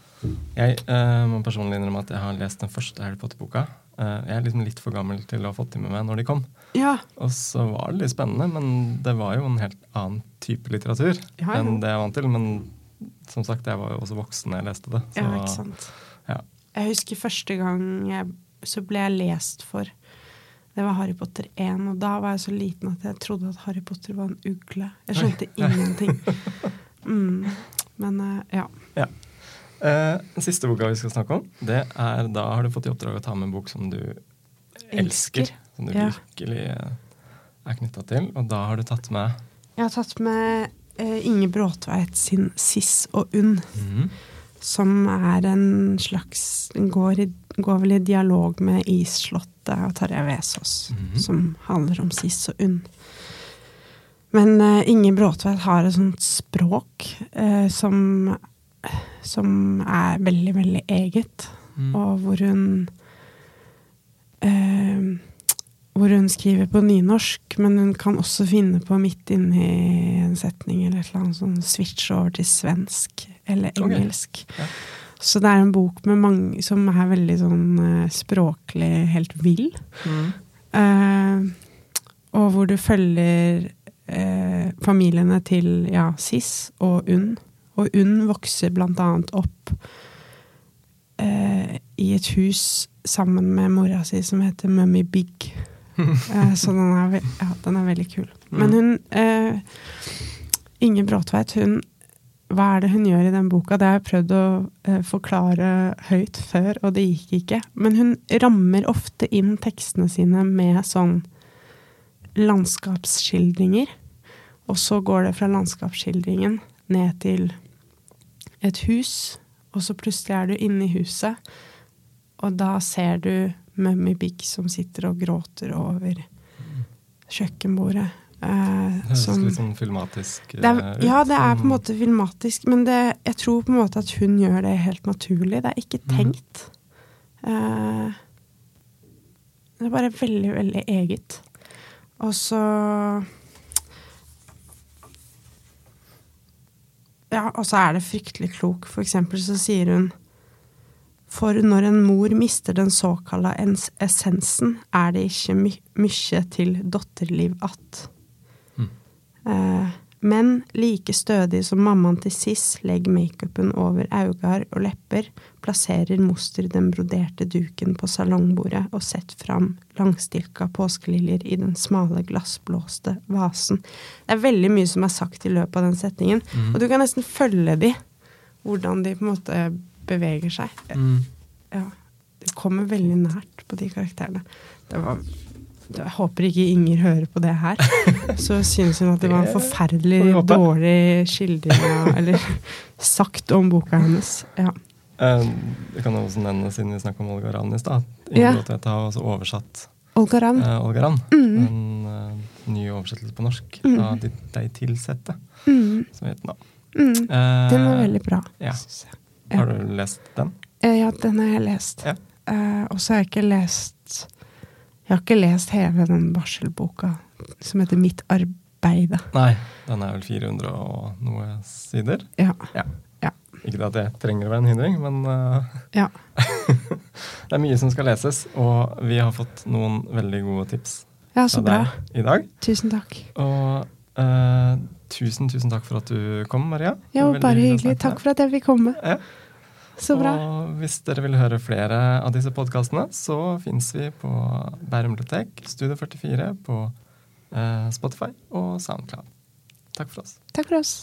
Jeg 0.57 0.79
uh, 0.89 1.27
må 1.29 1.43
personlig 1.45 1.77
innrømme 1.77 1.99
at 2.01 2.09
jeg 2.09 2.17
har 2.23 2.33
lest 2.39 2.59
den 2.65 2.69
første 2.73 3.03
Harry 3.03 3.15
Potter-boka. 3.15 3.67
Eh, 3.97 4.19
jeg 4.27 4.35
er 4.37 4.45
liksom 4.47 4.63
litt 4.65 4.79
for 4.81 4.95
gammel 4.95 5.19
til 5.29 5.43
å 5.45 5.51
ha 5.51 5.55
fått 5.57 5.75
dem 5.75 5.83
med 5.85 5.91
meg 5.93 6.05
når 6.07 6.21
de 6.21 6.25
kom. 6.27 6.43
Ja, 6.73 6.95
Og 7.21 7.29
så 7.35 7.67
var 7.69 7.91
det 7.93 7.99
litt 8.01 8.13
spennende, 8.15 8.47
men 8.49 8.97
det 9.05 9.13
var 9.19 9.35
jo 9.37 9.45
en 9.45 9.59
helt 9.61 9.77
annen 9.93 10.23
type 10.41 10.71
litteratur 10.73 11.13
Ja, 11.37 11.45
ja. 11.45 11.59
enn 11.59 11.75
det 11.83 11.91
jeg 11.91 11.97
er 11.99 12.01
vant 12.01 12.15
til. 12.17 12.27
Men 12.33 12.47
som 13.29 13.45
sagt, 13.45 13.67
jeg 13.69 13.77
var 13.77 13.93
jo 13.93 13.99
også 14.01 14.17
voksen 14.17 14.51
da 14.55 14.61
jeg 14.61 14.67
leste 14.71 14.93
det. 14.95 15.03
Så, 15.13 15.21
ja 15.21 15.35
ikke 15.37 15.53
sant. 15.53 15.89
ja. 16.31 16.39
Jeg 16.73 16.89
husker 16.89 17.19
første 17.21 17.55
gang 17.59 17.83
jeg, 18.09 18.31
så 18.65 18.81
ble 18.81 19.03
jeg 19.03 19.13
lest 19.19 19.61
for 19.69 19.85
Det 20.73 20.81
var 20.81 20.95
Harry 20.97 21.13
Potter 21.13 21.45
1, 21.53 21.83
og 21.91 21.99
da 22.01 22.15
var 22.23 22.33
jeg 22.33 22.41
så 22.47 22.53
liten 22.55 22.95
at 22.95 23.03
jeg 23.05 23.19
trodde 23.21 23.51
at 23.53 23.59
Harry 23.67 23.83
Potter 23.85 24.15
var 24.17 24.31
en 24.31 24.39
ugle. 24.55 24.87
Jeg 25.11 25.19
skjønte 25.19 25.47
ingenting. 25.61 26.15
Mm. 27.05 27.45
Men 28.01 28.19
eh, 28.25 28.57
ja. 28.57 28.63
Ja. 28.97 29.05
Eh, 29.83 30.17
den 30.35 30.43
siste 30.45 30.67
boka 30.71 30.87
vi 30.87 30.95
skal 30.95 31.11
snakke 31.11 31.35
om, 31.41 31.47
det 31.59 31.81
er 31.99 32.27
da 32.31 32.45
har 32.55 32.63
du 32.63 32.69
fått 32.71 32.85
i 32.87 32.91
oppdrag 32.93 33.17
å 33.19 33.23
ta 33.25 33.33
med 33.35 33.49
en 33.49 33.55
bok 33.57 33.67
som 33.69 33.89
du 33.91 33.97
elsker. 34.91 34.99
Elsker. 35.03 35.49
Som 35.75 35.85
du 35.89 35.93
Ja. 35.97 36.05
virkelig 36.11 36.61
eh, 36.69 36.93
er 37.65 37.73
knytta 37.79 38.03
til. 38.07 38.31
Og 38.35 38.47
da 38.47 38.65
har 38.69 38.77
du 38.77 38.83
tatt 38.83 39.09
med 39.11 39.33
Jeg 39.75 39.83
har 39.83 39.89
tatt 39.89 40.19
med 40.19 40.69
eh, 41.01 41.25
Inge 41.25 41.47
Bråtveit 41.49 42.15
sin 42.15 42.51
'Siss 42.55 43.07
og 43.13 43.31
Unn'. 43.33 43.61
som 44.61 45.07
er 45.09 45.45
en 45.45 45.97
slags 45.99 46.69
Den 46.73 46.89
går, 46.89 47.19
i, 47.19 47.25
går 47.57 47.79
vel 47.81 47.91
i 47.91 47.99
dialog 47.99 48.61
med 48.61 48.83
Isslottet 48.87 49.75
og 49.85 49.93
Tarjei 49.95 50.23
Vesaas, 50.25 50.91
Mhm. 50.91 51.19
som 51.19 51.55
handler 51.67 51.99
om 52.01 52.11
Siss 52.11 52.47
og 52.49 52.55
Unn. 52.59 52.81
Men 54.31 54.61
uh, 54.61 54.81
Inge 54.89 55.11
Bråtveit 55.13 55.59
har 55.59 55.83
et 55.85 55.93
sånt 55.93 56.21
språk 56.21 57.09
uh, 57.35 57.67
som, 57.67 58.37
som 59.21 59.81
er 59.81 60.17
veldig, 60.19 60.55
veldig 60.55 60.83
eget, 60.89 61.49
Mm. 61.75 61.95
og 61.95 62.19
hvor 62.21 62.37
hun 62.37 62.87
eh, 64.43 65.17
hvor 65.93 66.09
hun 66.09 66.27
skriver 66.29 66.65
på 66.69 66.81
nynorsk, 66.85 67.55
men 67.61 67.77
hun 67.77 67.93
kan 67.97 68.17
også 68.17 68.45
finne 68.49 68.79
på 68.81 68.97
midt 69.01 69.29
inni 69.33 69.67
en 70.23 70.35
setning 70.37 70.83
eller 70.87 70.99
et 71.03 71.09
eller 71.11 71.23
annet 71.23 71.37
sånn 71.39 71.59
switch 71.65 72.11
over 72.13 72.29
til 72.33 72.45
svensk 72.45 73.27
eller 73.49 73.71
engelsk. 73.77 73.99
engelsk. 73.99 74.43
Ja. 74.59 74.67
Så 75.23 75.39
det 75.39 75.49
er 75.49 75.61
en 75.63 75.71
bok 75.71 76.01
med 76.05 76.17
mange, 76.19 76.61
som 76.65 76.87
er 76.89 77.07
veldig 77.13 77.37
sånn 77.39 77.65
eh, 77.79 78.09
språklig 78.11 78.91
helt 79.13 79.33
vill. 79.45 79.69
Eh, 80.73 81.45
og 82.33 82.47
hvor 82.55 82.67
du 82.67 82.75
følger 82.77 83.69
eh, 84.09 84.71
familiene 84.83 85.39
til 85.45 85.87
ja, 85.93 86.09
Sis 86.17 86.71
og 86.81 87.07
Unn 87.09 87.37
Og 87.79 87.93
Unn 87.97 88.25
vokser 88.29 88.73
annet 88.83 89.31
opp 89.33 89.73
eh, 91.17 91.79
i 91.97 92.13
et 92.13 92.27
hus 92.37 92.89
sammen 93.03 93.49
med 93.55 93.71
mora 93.73 94.03
si 94.07 94.21
som 94.23 94.41
heter 94.41 94.69
Mummy 94.69 95.03
Big. 95.03 95.53
Eh, 96.33 96.53
så 96.57 96.71
den 96.73 96.89
er, 96.97 97.19
ja, 97.21 97.47
den 97.63 97.75
er 97.77 97.83
veldig 97.85 98.05
kul. 98.09 98.29
Men 98.49 98.71
hun 98.73 98.87
eh, 99.13 99.59
Inge 100.81 101.03
Bråtveit, 101.05 101.53
hun 101.53 101.83
hva 102.53 102.75
er 102.75 102.83
det 102.83 102.91
hun 102.93 103.05
gjør 103.07 103.27
i 103.27 103.33
den 103.33 103.49
boka? 103.49 103.77
Det 103.77 103.87
har 103.87 103.99
jeg 103.99 104.07
prøvd 104.09 104.33
å 104.35 104.45
eh, 104.89 105.01
forklare 105.05 105.69
høyt 106.09 106.37
før, 106.37 106.77
og 106.83 106.95
det 106.97 107.05
gikk 107.05 107.33
ikke. 107.39 107.59
Men 107.73 107.97
hun 107.97 108.11
rammer 108.43 108.87
ofte 108.89 109.29
inn 109.33 109.55
tekstene 109.61 110.09
sine 110.11 110.45
med 110.47 110.83
sånn 110.87 111.21
landskapsskildringer. 112.37 113.89
Og 114.69 114.79
så 114.79 114.99
går 115.05 115.27
det 115.27 115.35
fra 115.39 115.49
landskapsskildringen 115.51 116.59
ned 116.93 117.19
til 117.23 117.49
et 118.63 118.77
hus, 118.87 119.37
og 119.73 119.81
så 119.81 119.93
plutselig 119.97 120.35
er 120.37 120.47
du 120.47 120.55
inne 120.55 120.85
i 120.87 120.93
huset, 120.97 121.35
og 122.43 122.57
da 122.59 122.77
ser 122.83 123.17
du 123.23 123.53
Mummy 123.75 124.13
Big 124.19 124.43
som 124.45 124.67
sitter 124.69 125.09
og 125.09 125.19
gråter 125.19 125.71
over 125.75 126.19
kjøkkenbordet. 127.33 128.09
Eh, 128.43 128.49
Det 128.49 129.07
høres 129.07 129.23
som- 129.23 129.43
litt 129.45 129.55
sånn 129.55 129.75
filmatisk 129.75 130.51
det 130.51 130.65
er, 130.65 130.79
eh, 130.79 130.97
ut. 130.97 131.03
ja, 131.03 131.23
det 131.23 131.37
er 131.39 131.55
på 131.55 131.61
en 131.63 131.71
måte 131.71 131.97
filmatisk, 131.97 132.67
men 132.67 132.83
det, 132.83 133.17
jeg 133.25 133.35
tror 133.37 133.63
på 133.63 133.69
en 133.69 133.79
måte 133.87 133.97
at 133.97 134.09
hun 134.19 134.37
gjør 134.37 134.61
det 134.61 134.77
helt 134.79 135.03
naturlig. 135.03 135.61
Det 135.63 135.65
er 135.65 135.81
ikke 135.81 135.99
Mhm. 136.05 136.17
tenkt. 136.17 136.69
Eh, 137.45 138.13
det 139.79 139.85
er 139.85 139.89
bare 139.89 140.09
veldig, 140.11 140.53
veldig 140.53 140.85
eget. 140.87 141.39
Og 142.19 142.31
så 142.33 143.25
Ja, 147.33 147.49
og 147.49 147.65
så 147.65 147.79
er 147.81 147.97
det 147.97 148.05
fryktelig 148.05 148.51
klok. 148.57 148.87
For 148.89 149.03
eksempel 149.03 149.41
så 149.41 149.57
sier 149.59 149.89
hun 149.93 150.11
For 151.33 151.57
når 151.65 151.87
en 151.87 152.03
mor 152.05 152.29
mister 152.37 152.75
den 152.77 152.91
såkalla 152.93 153.55
essensen, 153.57 154.75
er 154.93 155.15
det 155.15 155.23
ikke 155.31 155.55
my 155.57 155.71
mykje 155.97 156.43
til 156.53 156.75
dotterliv 156.93 157.55
att. 157.61 158.09
Eh, 159.45 159.87
men 160.23 160.61
like 160.71 161.13
stødig 161.13 161.65
som 161.67 161.81
mammaen 161.83 162.15
til 162.23 162.31
Siss 162.31 162.77
legger 162.87 163.11
makeupen 163.11 163.73
over 163.79 164.07
auger 164.15 164.63
og 164.71 164.85
lepper, 164.85 165.27
plasserer 165.63 166.21
moster 166.23 166.69
den 166.71 166.87
broderte 166.93 167.43
duken 167.43 167.91
på 167.99 168.07
salongbordet 168.07 168.85
og 168.95 169.03
setter 169.03 169.35
fram 169.43 169.73
langstilka 169.99 170.69
påskeliljer 170.75 171.43
i 171.43 171.57
den 171.59 171.75
smale, 171.79 172.23
glassblåste 172.27 173.17
vasen. 173.31 173.81
Det 174.23 174.37
er 174.37 174.45
veldig 174.45 174.71
mye 174.71 174.89
som 174.93 175.03
er 175.03 175.11
sagt 175.11 175.43
i 175.43 175.51
løpet 175.51 175.81
av 175.81 175.89
den 175.89 175.99
setningen, 175.99 176.43
og 176.71 176.79
du 176.79 176.87
kan 176.87 177.03
nesten 177.03 177.27
følge 177.27 177.75
de, 177.83 177.91
hvordan 178.63 179.03
de 179.03 179.17
på 179.19 179.27
en 179.27 179.33
måte 179.33 179.61
beveger 180.07 180.55
seg. 180.61 180.83
Mm. 180.95 181.17
Ja, 181.75 181.87
det 182.43 182.55
kommer 182.59 182.87
veldig 182.87 183.19
nært 183.25 183.67
på 183.67 183.79
de 183.79 183.91
karakterene. 183.91 184.43
Det 184.87 185.03
var, 185.03 185.19
jeg 185.93 186.09
håper 186.17 186.43
ikke 186.47 186.65
Inger 186.73 186.97
hører 187.03 187.25
på 187.33 187.41
det 187.43 187.53
her. 187.61 187.75
Så 188.45 188.61
synes 188.63 188.99
hun 189.03 189.13
at 189.13 189.21
det 189.21 189.29
var 189.31 189.43
en 189.45 189.53
forferdelig 189.53 190.21
dårlig 190.47 191.27
skildring 191.29 192.15
Eller 192.17 192.39
sagt 192.97 193.51
om 193.51 193.69
boka 193.69 193.99
hennes. 193.99 194.45
Ja. 194.57 194.71
Det 195.17 196.03
kan 196.03 196.15
også 196.17 196.41
nevne, 196.43 196.71
siden 196.73 196.93
vi 196.95 196.99
snakka 197.03 197.23
om 197.23 197.29
Olga 197.35 197.51
Ravn 197.53 197.73
i 197.75 197.79
stad, 197.79 198.03
Ja. 198.33 198.49
Inger 198.49 198.61
Bråtvedt 198.61 198.85
har 198.89 199.07
også 199.09 199.21
oversatt 199.23 199.87
Olga 200.15 200.39
Ravn. 200.41 200.61
eh, 200.63 200.79
Olga 200.85 201.01
Ravn. 201.05 201.19
Mm. 201.31 201.67
En 201.67 202.05
uh, 202.05 202.71
ny 202.73 202.87
oversettelse 202.91 203.33
på 203.33 203.43
norsk 203.45 203.79
Mm. 203.83 203.99
av 203.99 204.19
De, 204.19 204.29
de 204.53 204.67
tilsette, 204.69 205.35
Mm, 205.65 206.05
som 206.11 206.27
heter 206.27 206.45
nå. 206.49 206.55
mm. 206.97 207.23
Eh, 207.29 207.69
Den 207.71 207.85
var 207.85 207.97
veldig 208.01 208.21
bra. 208.25 208.41
ja. 208.59 208.73
syns 208.73 209.05
jeg. 209.07 209.19
Ja. 209.51 209.57
Har 209.57 209.65
du 209.71 209.93
lest 209.95 210.19
den? 210.35 210.51
Eh, 210.83 210.97
Ja, 210.99 211.11
den 211.11 211.39
har 211.39 211.47
jeg 211.53 211.61
lest. 211.61 212.03
Ja. 212.05 212.15
Eh, 212.47 212.83
og 212.91 212.99
så 212.99 213.13
har 213.13 213.23
jeg 213.23 213.29
ikke 213.31 213.47
lest 213.47 214.27
Jeg 215.03 215.15
har 215.15 215.21
ikke 215.21 215.39
lest 215.39 215.73
hele 215.75 216.07
den 216.07 216.29
barselboka 216.35 217.15
som 217.59 217.83
heter 217.83 217.99
Mitt 217.99 218.23
arbeide. 218.31 219.19
Nei. 219.35 219.53
Den 219.87 220.03
er 220.05 220.13
vel 220.15 220.23
400 220.23 220.69
og 220.71 221.23
noe 221.23 221.47
sider. 221.67 222.23
Ja. 222.39 222.55
Ikke 223.63 223.79
det 223.79 223.87
at 223.87 223.95
det 223.95 224.05
trenger 224.19 224.49
å 224.49 224.51
være 224.51 224.63
en 224.63 224.69
hindring, 224.73 224.95
men 224.99 225.21
uh, 225.23 225.63
ja. 225.95 226.09
det 227.47 227.55
er 227.55 227.61
mye 227.63 227.77
som 227.79 227.91
skal 227.93 228.09
leses. 228.09 228.43
Og 228.59 228.97
vi 229.07 229.19
har 229.21 229.31
fått 229.35 229.63
noen 229.71 230.01
veldig 230.11 230.41
gode 230.47 230.65
tips 230.73 230.97
Ja, 231.37 231.47
så 231.51 231.63
bra. 231.63 231.85
i 232.11 232.25
dag. 232.25 232.49
Tusen 232.63 232.91
takk. 232.91 233.15
Og 233.39 233.87
uh, 234.19 234.73
tusen, 235.13 235.47
tusen 235.51 235.71
takk 235.71 235.87
for 235.87 236.01
at 236.01 236.11
du 236.11 236.43
kom, 236.51 236.67
Maria. 236.73 236.97
Ja, 237.15 237.29
bare 237.39 237.63
hyggelig 237.63 237.95
Takk 238.03 238.19
for 238.19 238.33
at 238.33 238.43
jeg 238.43 238.51
fikk 238.57 238.67
komme. 238.67 238.97
Ja. 238.99 239.17
Så 239.97 240.17
bra. 240.17 240.33
Og 240.41 240.73
hvis 240.81 240.99
dere 241.05 241.23
vil 241.25 241.37
høre 241.37 241.61
flere 241.61 241.99
av 242.23 242.33
disse 242.35 242.51
podkastene, 242.55 243.07
så 243.13 243.57
fins 243.63 243.91
vi 243.95 244.09
på 244.23 244.31
Bærum 244.89 245.15
bibliotek, 245.15 245.53
Studio 245.69 245.97
44, 245.99 246.49
på 246.65 246.79
eh, 247.53 247.89
Spotify 247.93 248.31
og 248.51 248.79
Soundcloud. 248.83 249.29
Takk 249.93 250.09
for 250.09 250.25
oss. 250.25 250.39
Takk 250.55 250.71
for 250.71 250.81
oss. 250.81 250.95